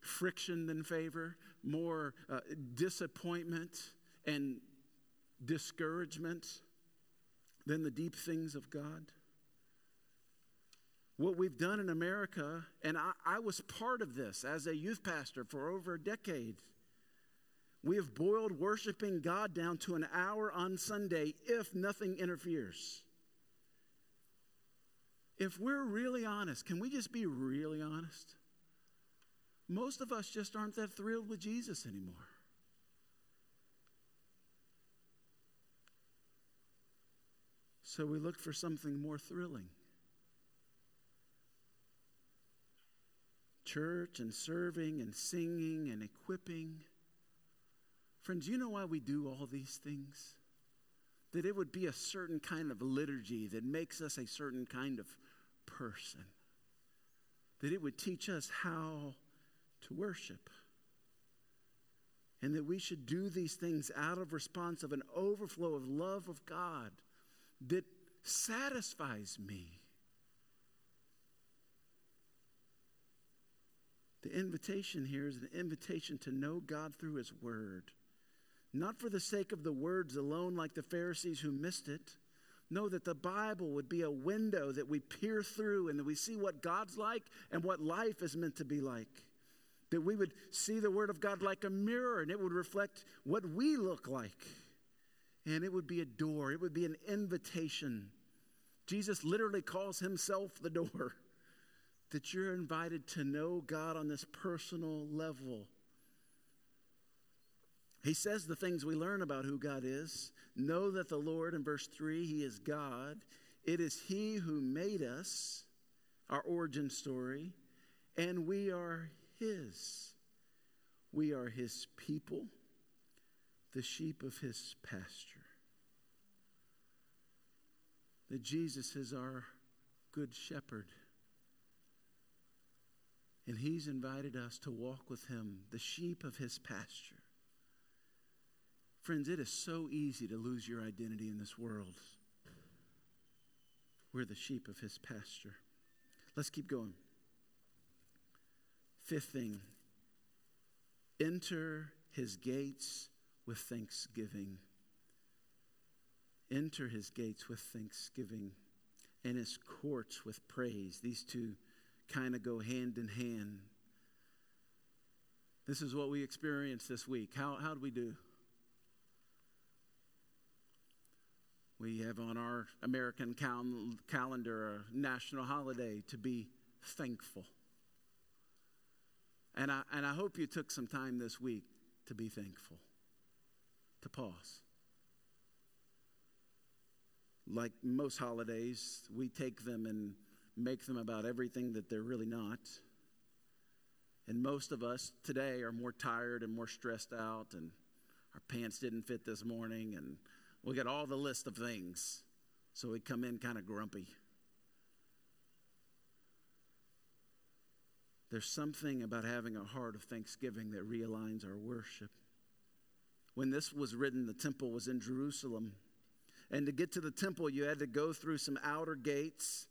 [0.01, 2.39] friction than favor, more uh,
[2.75, 3.91] disappointment
[4.27, 4.57] and
[5.43, 6.45] discouragement
[7.65, 9.11] than the deep things of God.
[11.17, 15.03] What we've done in America, and I, I was part of this as a youth
[15.03, 16.57] pastor for over a decade.
[17.83, 23.01] We have boiled worshiping God down to an hour on Sunday if nothing interferes.
[25.39, 28.35] if we're really honest, can we just be really honest?
[29.69, 32.27] Most of us just aren't that thrilled with Jesus anymore.
[37.89, 39.69] So we look for something more thrilling.
[43.63, 46.82] Church and serving and singing and equipping.
[48.23, 50.34] Friends, you know why we do all these things?
[51.32, 55.00] That it would be a certain kind of liturgy that makes us a certain kind
[55.00, 55.08] of
[55.65, 56.26] person.
[57.62, 59.13] That it would teach us how
[59.88, 60.50] to worship.
[62.41, 66.28] And that we should do these things out of response of an overflow of love
[66.28, 66.91] of God
[67.67, 67.86] that
[68.24, 69.80] satisfies me.
[74.24, 77.91] The invitation here is an invitation to know God through His Word.
[78.74, 82.12] Not for the sake of the words alone, like the Pharisees who missed it.
[82.70, 86.15] No, that the Bible would be a window that we peer through and that we
[86.15, 89.08] see what God's like and what life is meant to be like.
[89.91, 93.06] That we would see the Word of God like a mirror and it would reflect
[93.24, 94.36] what we look like.
[95.47, 98.10] And it would be a door, it would be an invitation.
[98.86, 101.15] Jesus literally calls himself the door.
[102.12, 105.67] That you're invited to know God on this personal level.
[108.01, 110.31] He says the things we learn about who God is.
[110.55, 113.17] Know that the Lord, in verse 3, He is God.
[113.65, 115.65] It is He who made us,
[116.29, 117.51] our origin story,
[118.17, 120.13] and we are His.
[121.12, 122.45] We are His people,
[123.75, 125.37] the sheep of His pasture.
[128.29, 129.45] That Jesus is our
[130.11, 130.87] good shepherd.
[133.47, 137.21] And He's invited us to walk with Him, the sheep of His pasture.
[139.07, 141.95] Friends, it is so easy to lose your identity in this world.
[144.11, 145.55] We're the sheep of his pasture.
[146.35, 146.93] Let's keep going.
[149.05, 149.61] Fifth thing
[151.21, 153.07] enter his gates
[153.45, 154.57] with thanksgiving.
[156.51, 158.51] Enter his gates with thanksgiving
[159.23, 160.99] and his courts with praise.
[161.03, 161.55] These two
[162.12, 163.60] kind of go hand in hand.
[165.67, 167.31] This is what we experienced this week.
[167.36, 168.13] How, how did we do?
[171.79, 176.47] We have on our American cal- calendar a national holiday to be
[176.83, 177.43] thankful.
[179.55, 181.65] And I, and I hope you took some time this week
[182.05, 182.77] to be thankful,
[184.01, 184.62] to pause.
[187.49, 190.13] Like most holidays, we take them and
[190.57, 192.60] make them about everything that they're really not.
[194.27, 197.71] And most of us today are more tired and more stressed out, and
[198.33, 200.17] our pants didn't fit this morning, and
[200.63, 202.23] we got all the list of things.
[202.73, 204.07] So we come in kind of grumpy.
[208.29, 212.10] There's something about having a heart of thanksgiving that realigns our worship.
[213.36, 215.73] When this was written, the temple was in Jerusalem.
[216.51, 219.67] And to get to the temple, you had to go through some outer gates.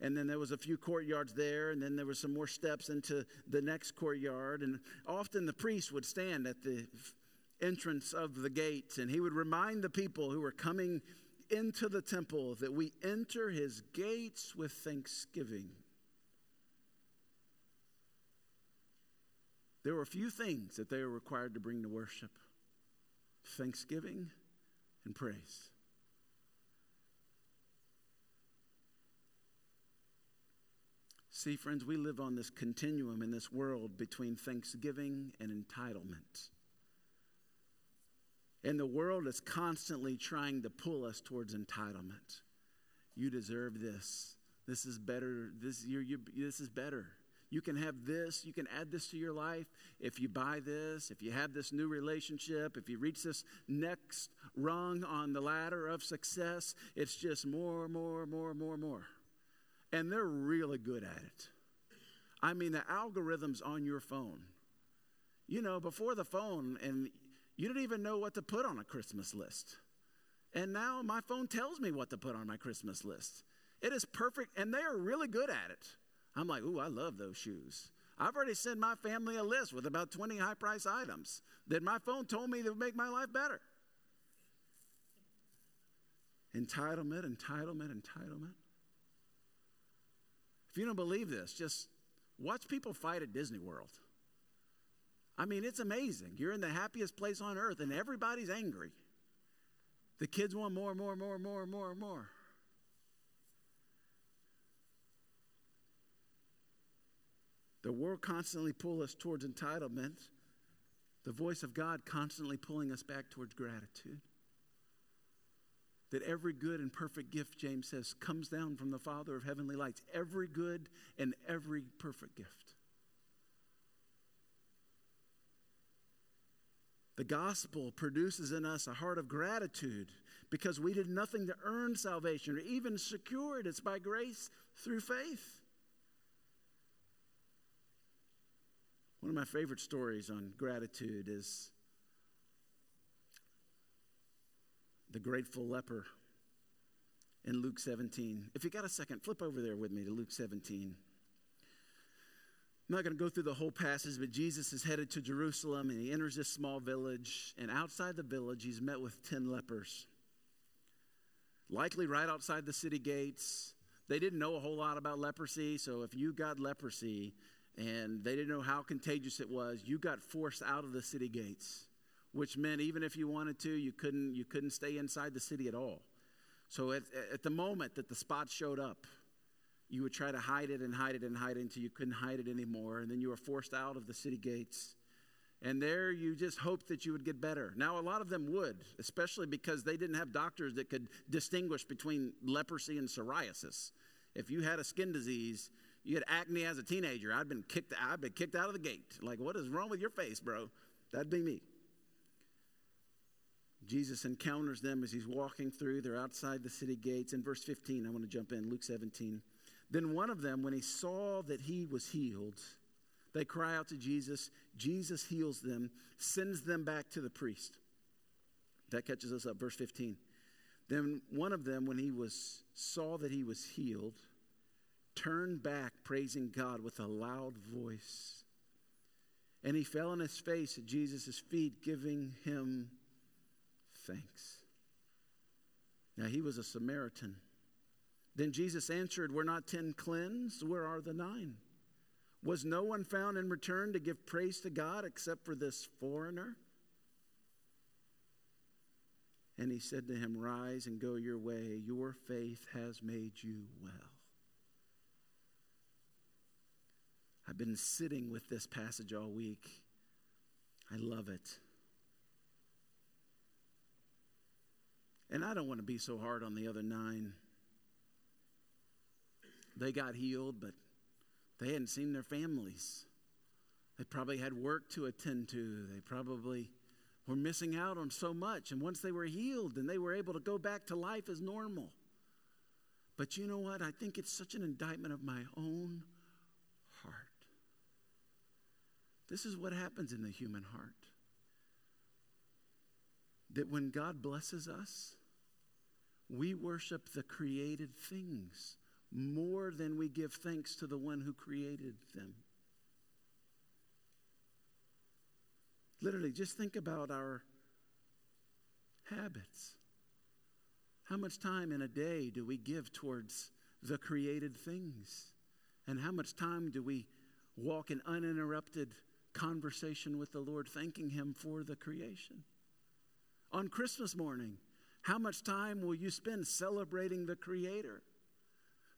[0.00, 2.88] And then there was a few courtyards there, and then there were some more steps
[2.88, 4.62] into the next courtyard.
[4.62, 6.86] And often the priest would stand at the
[7.62, 11.00] entrance of the gates, and he would remind the people who were coming
[11.50, 15.70] into the temple that we enter his gates with thanksgiving.
[19.84, 22.32] There were a few things that they were required to bring to worship
[23.56, 24.30] thanksgiving
[25.04, 25.70] and praise.
[31.38, 36.48] See, friends, we live on this continuum in this world between thanksgiving and entitlement.
[38.64, 42.40] And the world is constantly trying to pull us towards entitlement.
[43.14, 44.34] You deserve this.
[44.66, 45.50] This is better.
[45.60, 47.04] This, you're, you're, this is better.
[47.50, 48.42] You can have this.
[48.46, 49.66] You can add this to your life
[50.00, 54.30] if you buy this, if you have this new relationship, if you reach this next
[54.56, 56.74] rung on the ladder of success.
[56.94, 59.06] It's just more, more, more, more, more.
[59.92, 61.48] And they're really good at it.
[62.42, 64.40] I mean, the algorithms on your phone.
[65.48, 67.08] You know, before the phone, and
[67.56, 69.76] you didn't even know what to put on a Christmas list.
[70.52, 73.44] And now my phone tells me what to put on my Christmas list.
[73.80, 75.86] It is perfect, and they are really good at it.
[76.34, 77.90] I'm like, ooh, I love those shoes.
[78.18, 81.98] I've already sent my family a list with about 20 high price items that my
[81.98, 83.60] phone told me that would make my life better.
[86.56, 88.54] Entitlement, entitlement, entitlement.
[90.76, 91.88] If you don't believe this, just
[92.38, 93.88] watch people fight at Disney World.
[95.38, 96.32] I mean, it's amazing.
[96.36, 98.90] You're in the happiest place on earth and everybody's angry.
[100.18, 102.28] The kids want more, more, more, more, more, more.
[107.82, 110.28] The world constantly pulls us towards entitlement.
[111.24, 114.20] The voice of God constantly pulling us back towards gratitude.
[116.10, 119.74] That every good and perfect gift, James says, comes down from the Father of heavenly
[119.74, 120.02] lights.
[120.14, 120.88] Every good
[121.18, 122.74] and every perfect gift.
[127.16, 130.12] The gospel produces in us a heart of gratitude
[130.50, 133.66] because we did nothing to earn salvation or even secure it.
[133.66, 135.62] It's by grace through faith.
[139.20, 141.70] One of my favorite stories on gratitude is
[145.16, 146.04] the grateful leper
[147.46, 148.50] in Luke 17.
[148.54, 150.94] If you got a second, flip over there with me to Luke 17.
[152.88, 155.88] I'm not going to go through the whole passage, but Jesus is headed to Jerusalem
[155.88, 157.54] and he enters this small village.
[157.56, 160.06] And outside the village, he's met with 10 lepers.
[161.70, 163.72] Likely right outside the city gates.
[164.10, 167.32] They didn't know a whole lot about leprosy, so if you got leprosy
[167.78, 171.30] and they didn't know how contagious it was, you got forced out of the city
[171.30, 171.85] gates,
[172.36, 175.68] which meant even if you wanted to, you couldn't, you couldn't stay inside the city
[175.68, 176.02] at all.
[176.68, 179.06] So at, at the moment that the spot showed up,
[179.88, 182.12] you would try to hide it and hide it and hide it until you couldn't
[182.12, 182.98] hide it anymore.
[182.98, 184.96] And then you were forced out of the city gates.
[185.62, 187.72] And there you just hoped that you would get better.
[187.76, 191.84] Now, a lot of them would, especially because they didn't have doctors that could distinguish
[191.84, 193.92] between leprosy and psoriasis.
[194.34, 195.70] If you had a skin disease,
[196.04, 198.78] you had acne as a teenager, I'd been kicked, I'd been kicked out of the
[198.78, 199.16] gate.
[199.22, 200.68] Like, what is wrong with your face, bro?
[201.12, 201.62] That'd be me.
[203.86, 206.00] Jesus encounters them as he's walking through.
[206.00, 207.32] They're outside the city gates.
[207.32, 209.40] In verse 15, I want to jump in, Luke 17.
[209.90, 212.60] Then one of them, when he saw that he was healed,
[213.34, 214.50] they cry out to Jesus.
[214.76, 217.76] Jesus heals them, sends them back to the priest.
[218.90, 219.58] That catches us up.
[219.58, 220.16] Verse 15.
[220.88, 224.14] Then one of them, when he was saw that he was healed,
[225.14, 228.44] turned back, praising God with a loud voice.
[229.64, 232.90] And he fell on his face at Jesus' feet, giving him
[234.06, 234.62] thanks.
[236.16, 237.36] Now he was a Samaritan.
[238.34, 240.66] Then Jesus answered, Were not ten cleansed?
[240.66, 241.54] Where are the nine?
[242.42, 246.56] Was no one found in return to give praise to God except for this foreigner?
[249.58, 251.80] And he said to him, Rise and go your way.
[251.84, 253.92] Your faith has made you well.
[257.48, 259.82] I've been sitting with this passage all week.
[260.92, 261.58] I love it.
[265.30, 267.32] And I don't want to be so hard on the other nine.
[269.76, 270.72] They got healed, but
[271.58, 273.04] they hadn't seen their families.
[273.98, 275.86] They probably had work to attend to.
[275.92, 276.70] They probably
[277.26, 278.70] were missing out on so much.
[278.70, 281.40] And once they were healed, and they were able to go back to life as
[281.40, 281.88] normal.
[283.16, 283.82] But you know what?
[283.82, 286.02] I think it's such an indictment of my own
[287.02, 287.14] heart.
[289.28, 290.94] This is what happens in the human heart.
[293.52, 295.16] That when God blesses us,
[296.28, 298.76] we worship the created things
[299.12, 302.34] more than we give thanks to the one who created them.
[306.02, 307.42] Literally, just think about our
[309.04, 309.74] habits.
[311.04, 315.32] How much time in a day do we give towards the created things?
[315.86, 317.06] And how much time do we
[317.56, 318.94] walk in uninterrupted
[319.32, 322.42] conversation with the Lord, thanking Him for the creation?
[323.56, 324.58] On Christmas morning,
[325.00, 328.02] how much time will you spend celebrating the Creator?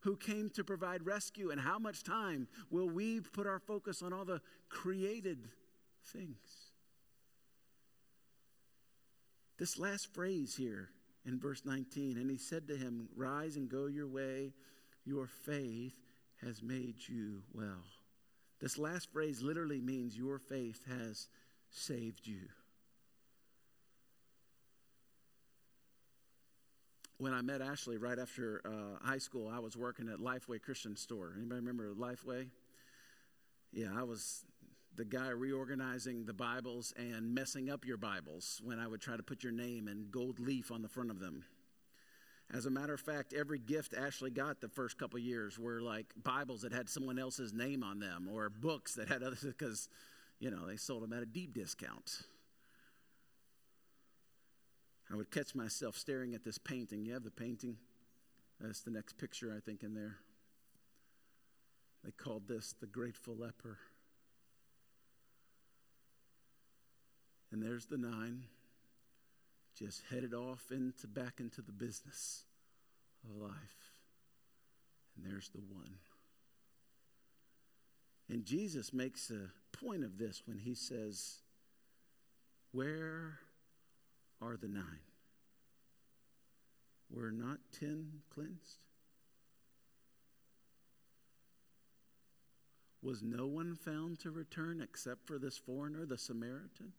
[0.03, 4.13] who came to provide rescue, and how much time will we put our focus on
[4.13, 5.49] all the created
[6.13, 6.71] things?
[9.59, 10.91] This last phrase here
[11.27, 14.53] in verse 19, and he said to him, Rise and go your way,
[15.05, 15.97] your faith
[16.43, 17.85] has made you well.
[18.61, 21.27] This last phrase literally means your faith has
[21.71, 22.49] saved you.
[27.19, 30.97] When I met Ashley right after uh, high school, I was working at Lifeway Christian
[30.97, 31.33] Store.
[31.37, 32.49] Anybody remember Lifeway?
[33.73, 34.45] Yeah, I was
[34.97, 39.23] the guy reorganizing the Bibles and messing up your Bibles when I would try to
[39.23, 41.45] put your name and gold leaf on the front of them.
[42.55, 46.07] As a matter of fact, every gift Ashley got the first couple years were like
[46.23, 49.89] Bibles that had someone else's name on them or books that had others because,
[50.39, 52.23] you know, they sold them at a deep discount.
[55.11, 57.05] I would catch myself staring at this painting.
[57.05, 57.77] You have the painting?
[58.61, 60.17] That's the next picture, I think, in there.
[62.05, 63.79] They called this the Grateful Leper.
[67.51, 68.45] And there's the nine,
[69.79, 72.45] just headed off into back into the business
[73.25, 73.53] of life.
[75.17, 75.95] And there's the one.
[78.29, 81.39] And Jesus makes a point of this when he says,
[82.73, 83.39] Where
[84.41, 85.01] are the nine?
[87.11, 88.79] Were not ten cleansed?
[93.03, 96.93] Was no one found to return except for this foreigner, the Samaritan?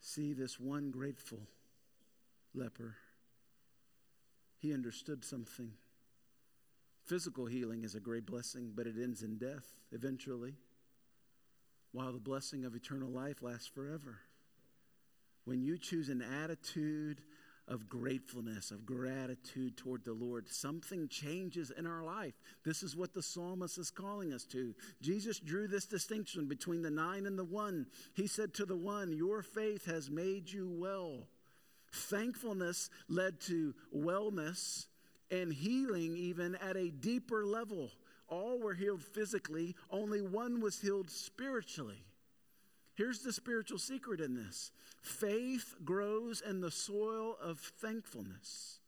[0.00, 1.40] See, this one grateful
[2.54, 2.96] leper,
[4.58, 5.72] he understood something.
[7.04, 10.54] Physical healing is a great blessing, but it ends in death eventually,
[11.94, 14.18] while the blessing of eternal life lasts forever.
[15.44, 17.22] When you choose an attitude
[17.66, 20.48] of gratefulness, of gratitude toward the Lord.
[20.48, 22.34] Something changes in our life.
[22.64, 24.74] This is what the psalmist is calling us to.
[25.00, 27.86] Jesus drew this distinction between the nine and the one.
[28.12, 31.26] He said to the one, Your faith has made you well.
[31.90, 34.86] Thankfulness led to wellness
[35.30, 37.90] and healing, even at a deeper level.
[38.28, 42.04] All were healed physically, only one was healed spiritually.
[42.94, 44.70] Here's the spiritual secret in this
[45.02, 48.78] faith grows in the soil of thankfulness.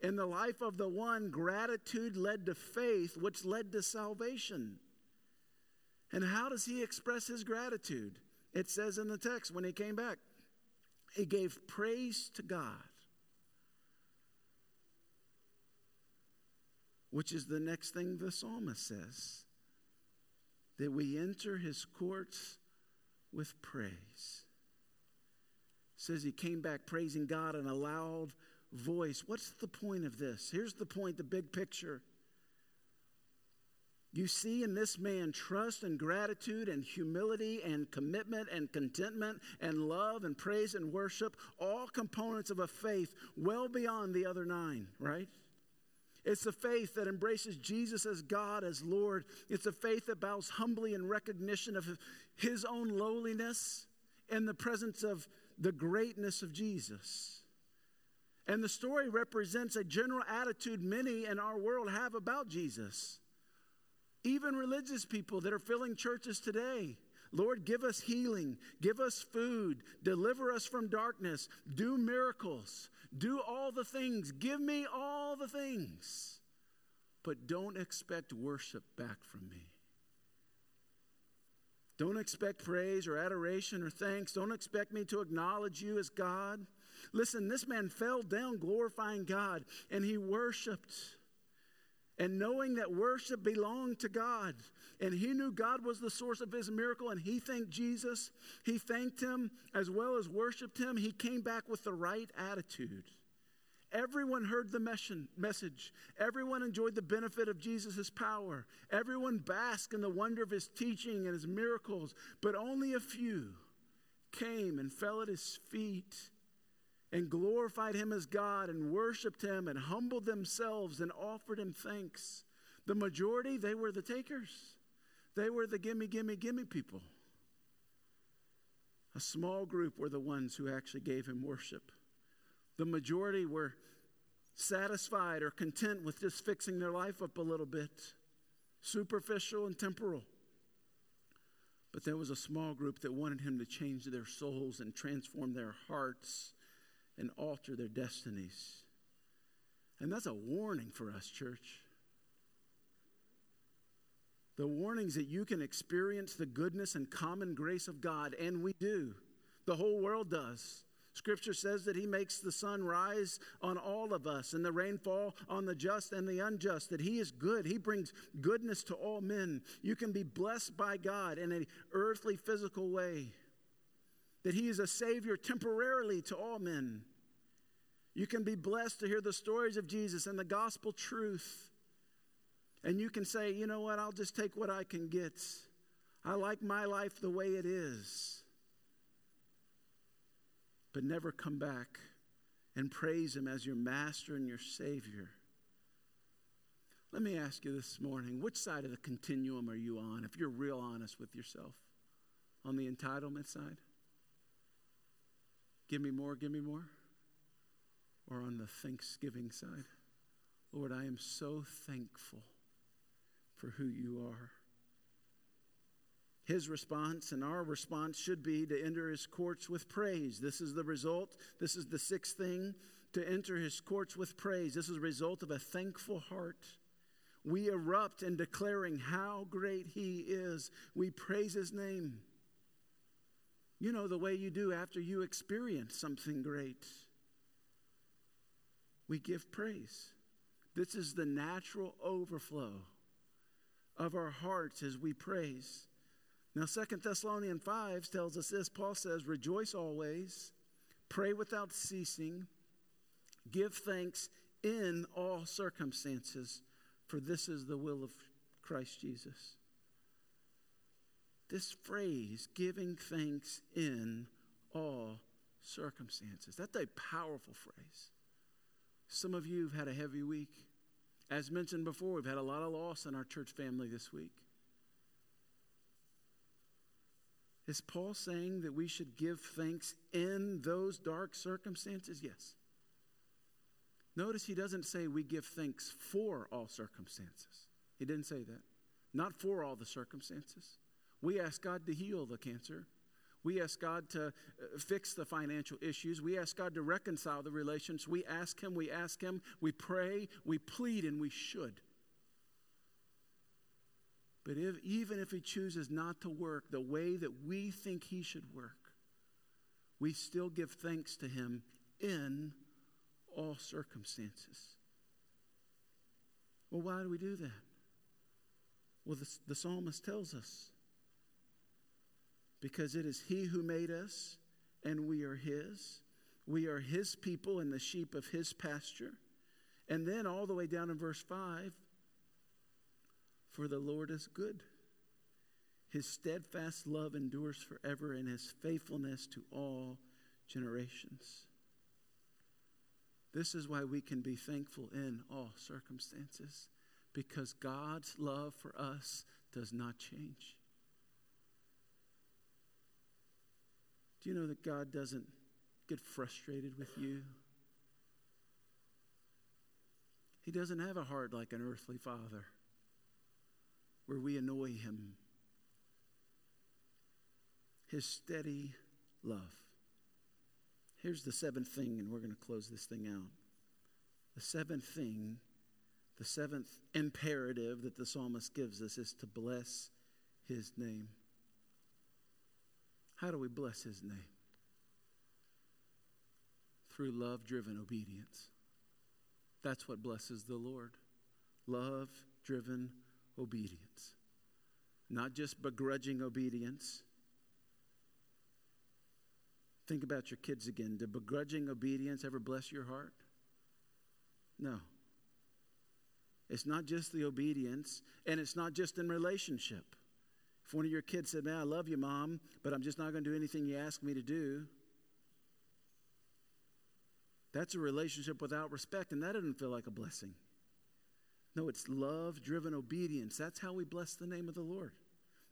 [0.00, 4.78] In the life of the one, gratitude led to faith, which led to salvation.
[6.12, 8.18] And how does he express his gratitude?
[8.52, 10.18] It says in the text when he came back,
[11.14, 12.82] he gave praise to God,
[17.16, 19.44] which is the next thing the psalmist says
[20.78, 22.58] that we enter his courts
[23.32, 24.44] with praise.
[25.96, 28.34] says he came back praising God in a loud
[28.70, 29.24] voice.
[29.26, 30.50] What's the point of this?
[30.52, 32.02] Here's the point, the big picture.
[34.12, 39.88] You see in this man trust and gratitude and humility and commitment and contentment and
[39.88, 44.88] love and praise and worship, all components of a faith well beyond the other nine,
[45.00, 45.28] right?
[46.26, 49.24] It's a faith that embraces Jesus as God, as Lord.
[49.48, 51.86] It's a faith that bows humbly in recognition of
[52.34, 53.86] his own lowliness
[54.28, 57.42] in the presence of the greatness of Jesus.
[58.48, 63.20] And the story represents a general attitude many in our world have about Jesus.
[64.24, 66.96] Even religious people that are filling churches today.
[67.32, 73.72] Lord, give us healing, give us food, deliver us from darkness, do miracles, do all
[73.72, 76.40] the things, give me all the things.
[77.22, 79.66] But don't expect worship back from me.
[81.98, 84.32] Don't expect praise or adoration or thanks.
[84.32, 86.66] Don't expect me to acknowledge you as God.
[87.12, 91.15] Listen, this man fell down glorifying God and he worshiped.
[92.18, 94.54] And knowing that worship belonged to God,
[95.00, 98.30] and he knew God was the source of his miracle, and he thanked Jesus,
[98.64, 103.04] he thanked him as well as worshiped him, he came back with the right attitude.
[103.92, 104.80] Everyone heard the
[105.36, 105.92] message.
[106.18, 108.66] Everyone enjoyed the benefit of Jesus' power.
[108.90, 112.14] Everyone basked in the wonder of his teaching and his miracles.
[112.42, 113.54] But only a few
[114.32, 116.14] came and fell at his feet
[117.16, 122.44] and glorified him as God and worshiped him and humbled themselves and offered him thanks.
[122.86, 124.50] The majority, they were the takers.
[125.34, 127.00] They were the gimme, gimme, gimme people.
[129.16, 131.90] A small group were the ones who actually gave him worship.
[132.76, 133.72] The majority were
[134.54, 138.12] satisfied or content with just fixing their life up a little bit,
[138.82, 140.22] superficial and temporal.
[141.92, 145.54] But there was a small group that wanted him to change their souls and transform
[145.54, 146.52] their hearts
[147.18, 148.82] and alter their destinies.
[150.00, 151.80] And that's a warning for us, church.
[154.56, 158.74] The warnings that you can experience the goodness and common grace of God, and we
[158.80, 159.14] do.
[159.66, 160.82] The whole world does.
[161.12, 165.34] Scripture says that He makes the sun rise on all of us and the rainfall
[165.48, 167.66] on the just and the unjust, that He is good.
[167.66, 168.12] He brings
[168.42, 169.62] goodness to all men.
[169.82, 173.28] You can be blessed by God in an earthly, physical way,
[174.46, 177.02] that He is a Savior temporarily to all men.
[178.14, 181.68] You can be blessed to hear the stories of Jesus and the gospel truth.
[182.84, 185.42] And you can say, you know what, I'll just take what I can get.
[186.24, 188.44] I like my life the way it is
[190.92, 191.98] but never come back
[192.76, 195.28] and praise Him as your master and your Savior.
[197.12, 200.38] Let me ask you this morning which side of the continuum are you on, if
[200.38, 201.74] you're real honest with yourself?
[202.64, 203.78] On the entitlement side?
[205.88, 206.86] Give me more, give me more?
[208.30, 209.84] Or on the thanksgiving side?
[210.72, 212.40] Lord, I am so thankful
[213.54, 214.50] for who you are.
[216.44, 220.38] His response and our response should be to enter his courts with praise.
[220.38, 221.36] This is the result.
[221.60, 222.74] This is the sixth thing
[223.14, 224.74] to enter his courts with praise.
[224.74, 226.64] This is a result of a thankful heart.
[227.46, 230.72] We erupt in declaring how great He is.
[230.96, 232.18] We praise His name.
[233.78, 236.86] You know, the way you do after you experience something great.
[239.08, 240.12] We give praise.
[240.74, 242.72] This is the natural overflow
[243.96, 245.86] of our hearts as we praise.
[246.54, 248.68] Now, Second Thessalonians 5 tells us this.
[248.68, 250.52] Paul says, Rejoice always,
[251.08, 252.46] pray without ceasing,
[253.52, 254.28] give thanks
[254.62, 256.62] in all circumstances,
[257.06, 258.10] for this is the will of
[258.62, 259.56] Christ Jesus.
[261.48, 264.26] This phrase, giving thanks in
[264.74, 265.20] all
[265.62, 268.10] circumstances, that's a powerful phrase.
[269.08, 270.50] Some of you have had a heavy week.
[271.30, 274.32] As mentioned before, we've had a lot of loss in our church family this week.
[277.68, 282.20] Is Paul saying that we should give thanks in those dark circumstances?
[282.22, 282.54] Yes.
[284.14, 287.68] Notice he doesn't say we give thanks for all circumstances.
[287.98, 288.62] He didn't say that.
[289.12, 290.78] Not for all the circumstances.
[291.22, 292.86] We ask God to heal the cancer.
[293.46, 294.30] We ask God to uh,
[294.78, 296.20] fix the financial issues.
[296.20, 298.08] We ask God to reconcile the relations.
[298.08, 301.80] We ask Him, we ask Him, we pray, we plead, and we should.
[304.44, 308.22] But if, even if He chooses not to work the way that we think He
[308.22, 308.78] should work,
[310.00, 311.62] we still give thanks to Him
[312.00, 312.52] in
[313.36, 314.74] all circumstances.
[316.70, 317.62] Well, why do we do that?
[319.04, 320.70] Well, the, the psalmist tells us
[322.60, 324.36] because it is He who made us,
[324.84, 326.00] and we are His.
[326.46, 329.12] We are His people and the sheep of His pasture.
[329.88, 331.72] And then all the way down in verse 5
[333.52, 334.60] For the Lord is good.
[335.90, 339.98] His steadfast love endures forever, and His faithfulness to all
[340.48, 341.46] generations.
[343.32, 346.68] This is why we can be thankful in all circumstances,
[347.12, 350.56] because God's love for us does not change.
[354.26, 355.22] Do you know that God doesn't
[355.88, 357.20] get frustrated with you?
[360.42, 362.44] He doesn't have a heart like an earthly father
[364.06, 365.12] where we annoy him.
[367.86, 368.72] His steady
[369.22, 369.54] love.
[371.00, 373.28] Here's the seventh thing, and we're going to close this thing out.
[374.34, 375.36] The seventh thing,
[376.18, 379.90] the seventh imperative that the psalmist gives us is to bless
[380.48, 381.10] his name.
[383.16, 384.28] How do we bless his name?
[386.90, 388.48] Through love driven obedience.
[389.62, 390.92] That's what blesses the Lord.
[391.66, 392.08] Love
[392.44, 392.90] driven
[393.38, 394.14] obedience.
[395.10, 397.02] Not just begrudging obedience.
[399.88, 400.96] Think about your kids again.
[400.96, 403.12] Did begrudging obedience ever bless your heart?
[404.58, 404.80] No.
[406.48, 409.95] It's not just the obedience, and it's not just in relationship.
[410.66, 413.12] If one of your kids said, Man, I love you, mom, but I'm just not
[413.12, 414.64] going to do anything you ask me to do,
[417.52, 420.34] that's a relationship without respect, and that doesn't feel like a blessing.
[421.54, 423.38] No, it's love driven obedience.
[423.38, 424.92] That's how we bless the name of the Lord.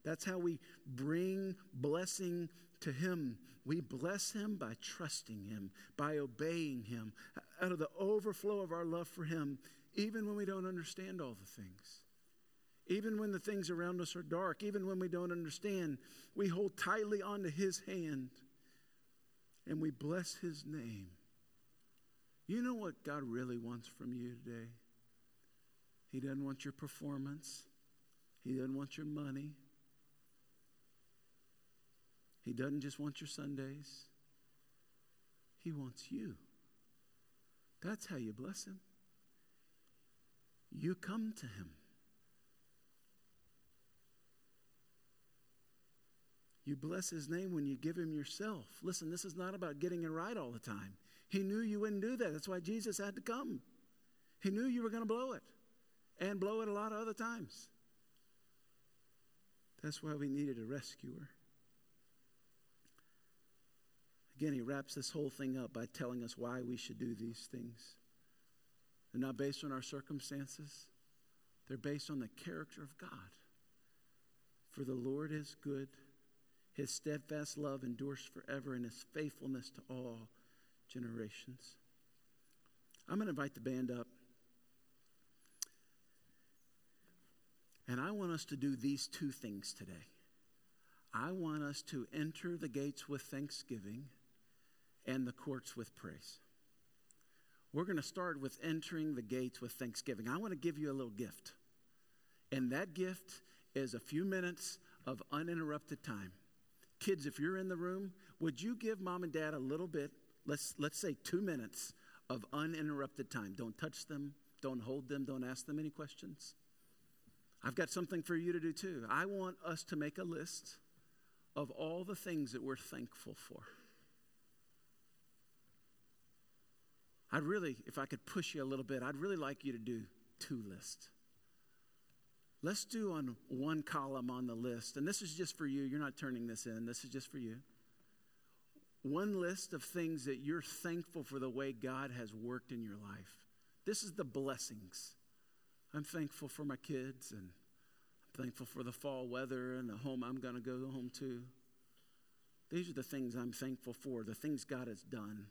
[0.04, 2.50] That's how we bring blessing
[2.80, 3.38] to Him.
[3.64, 7.14] We bless Him by trusting Him, by obeying Him,
[7.62, 9.58] out of the overflow of our love for Him,
[9.94, 12.03] even when we don't understand all the things.
[12.86, 15.98] Even when the things around us are dark, even when we don't understand,
[16.34, 18.30] we hold tightly onto His hand
[19.66, 21.08] and we bless His name.
[22.46, 24.68] You know what God really wants from you today?
[26.12, 27.62] He doesn't want your performance,
[28.44, 29.52] He doesn't want your money,
[32.44, 34.02] He doesn't just want your Sundays,
[35.58, 36.34] He wants you.
[37.82, 38.80] That's how you bless Him.
[40.70, 41.70] You come to Him.
[46.64, 48.66] You bless his name when you give him yourself.
[48.82, 50.96] Listen, this is not about getting it right all the time.
[51.28, 52.32] He knew you wouldn't do that.
[52.32, 53.60] That's why Jesus had to come.
[54.40, 55.42] He knew you were going to blow it
[56.18, 57.68] and blow it a lot of other times.
[59.82, 61.28] That's why we needed a rescuer.
[64.36, 67.48] Again, he wraps this whole thing up by telling us why we should do these
[67.52, 67.96] things.
[69.12, 70.86] They're not based on our circumstances,
[71.68, 73.10] they're based on the character of God.
[74.70, 75.88] For the Lord is good
[76.74, 80.28] his steadfast love endures forever, and his faithfulness to all
[80.88, 81.76] generations.
[83.08, 84.06] I'm going to invite the band up.
[87.86, 90.08] And I want us to do these two things today.
[91.12, 94.06] I want us to enter the gates with thanksgiving
[95.06, 96.38] and the courts with praise.
[97.72, 100.28] We're going to start with entering the gates with thanksgiving.
[100.28, 101.52] I want to give you a little gift.
[102.50, 103.42] And that gift
[103.74, 106.32] is a few minutes of uninterrupted time.
[107.00, 110.10] Kids, if you're in the room, would you give mom and dad a little bit,
[110.46, 111.92] let's, let's say two minutes
[112.30, 113.54] of uninterrupted time?
[113.56, 116.54] Don't touch them, don't hold them, don't ask them any questions.
[117.62, 119.06] I've got something for you to do too.
[119.10, 120.76] I want us to make a list
[121.56, 123.60] of all the things that we're thankful for.
[127.32, 129.78] I'd really, if I could push you a little bit, I'd really like you to
[129.78, 130.02] do
[130.38, 131.08] two lists.
[132.64, 135.82] Let's do on one column on the list, and this is just for you.
[135.82, 137.56] You're not turning this in, this is just for you.
[139.02, 142.96] One list of things that you're thankful for the way God has worked in your
[142.96, 143.44] life.
[143.84, 145.10] This is the blessings.
[145.92, 150.24] I'm thankful for my kids, and I'm thankful for the fall weather and the home
[150.24, 151.42] I'm going to go home to.
[152.70, 155.48] These are the things I'm thankful for, the things God has done.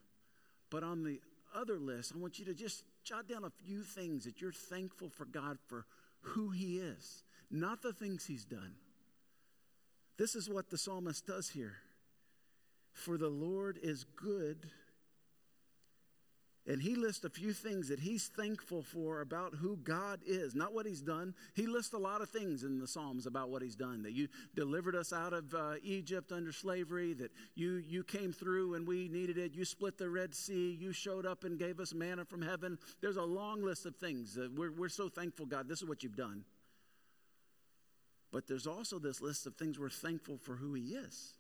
[0.72, 1.20] But on the
[1.54, 5.10] other list, I want you to just jot down a few things that you're thankful
[5.10, 5.86] for God for
[6.24, 8.74] who He is, not the things He's done.
[10.18, 11.78] This is what the psalmist does here.
[12.94, 14.70] For the Lord is good.
[16.66, 20.74] And he lists a few things that he's thankful for about who God is, not
[20.74, 21.34] what he's done.
[21.56, 24.30] He lists a lot of things in the Psalms about what he's done that you
[24.56, 29.10] delivered us out of uh, Egypt under slavery, that you, you came through when we
[29.10, 32.42] needed it, you split the Red Sea, you showed up and gave us manna from
[32.42, 32.78] heaven.
[33.02, 36.02] There's a long list of things that we're, we're so thankful, God, this is what
[36.02, 36.46] you've done.
[38.32, 41.34] But there's also this list of things we're thankful for who he is.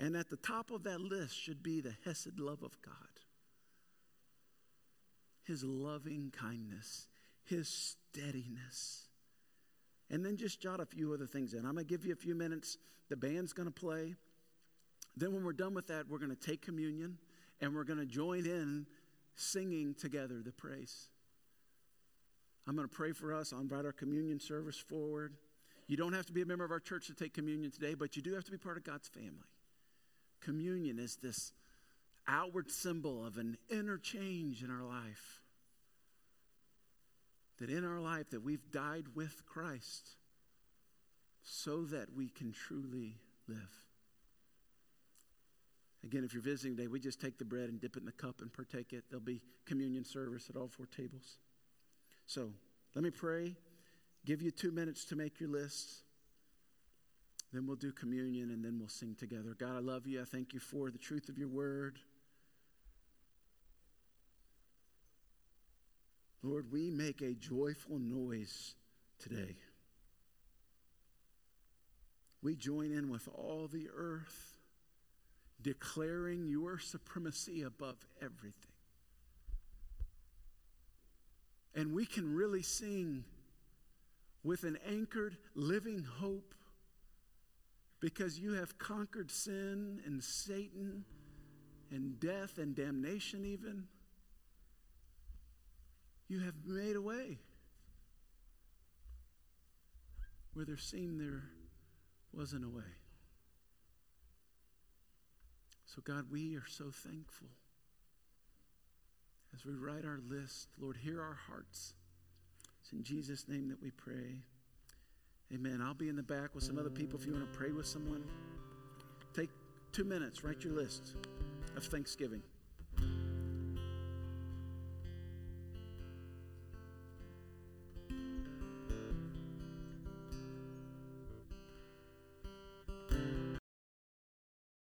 [0.00, 2.94] And at the top of that list should be the Hesed love of God
[5.44, 7.06] His loving kindness,
[7.44, 9.08] His steadiness.
[10.08, 11.60] And then just jot a few other things in.
[11.60, 12.78] I'm going to give you a few minutes.
[13.10, 14.16] The band's going to play.
[15.16, 17.18] Then, when we're done with that, we're going to take communion
[17.60, 18.86] and we're going to join in
[19.36, 21.10] singing together the praise.
[22.66, 23.52] I'm going to pray for us.
[23.52, 25.34] I'll invite our communion service forward.
[25.88, 28.16] You don't have to be a member of our church to take communion today, but
[28.16, 29.46] you do have to be part of God's family.
[30.40, 31.52] Communion is this
[32.26, 35.40] outward symbol of an inner change in our life.
[37.58, 40.10] That in our life that we've died with Christ
[41.42, 43.16] so that we can truly
[43.48, 43.56] live.
[46.02, 48.12] Again, if you're visiting today, we just take the bread and dip it in the
[48.12, 49.04] cup and partake it.
[49.10, 51.36] There'll be communion service at all four tables.
[52.26, 52.52] So
[52.94, 53.54] let me pray,
[54.24, 56.02] give you two minutes to make your lists.
[57.52, 59.56] Then we'll do communion and then we'll sing together.
[59.58, 60.20] God, I love you.
[60.20, 61.98] I thank you for the truth of your word.
[66.42, 68.74] Lord, we make a joyful noise
[69.18, 69.56] today.
[72.42, 74.58] We join in with all the earth,
[75.60, 78.54] declaring your supremacy above everything.
[81.74, 83.24] And we can really sing
[84.42, 86.54] with an anchored, living hope
[88.00, 91.04] because you have conquered sin and Satan
[91.90, 93.84] and death and damnation, even.
[96.28, 97.38] You have made a way
[100.54, 101.44] where there seemed there
[102.32, 102.82] wasn't a way.
[105.86, 107.48] So, God, we are so thankful.
[109.52, 111.94] As we write our list, Lord, hear our hearts.
[112.80, 114.44] It's in Jesus' name that we pray.
[115.52, 115.82] Amen.
[115.82, 117.86] I'll be in the back with some other people if you want to pray with
[117.86, 118.22] someone.
[119.34, 119.50] Take
[119.92, 121.14] two minutes, write your list
[121.76, 122.42] of thanksgiving.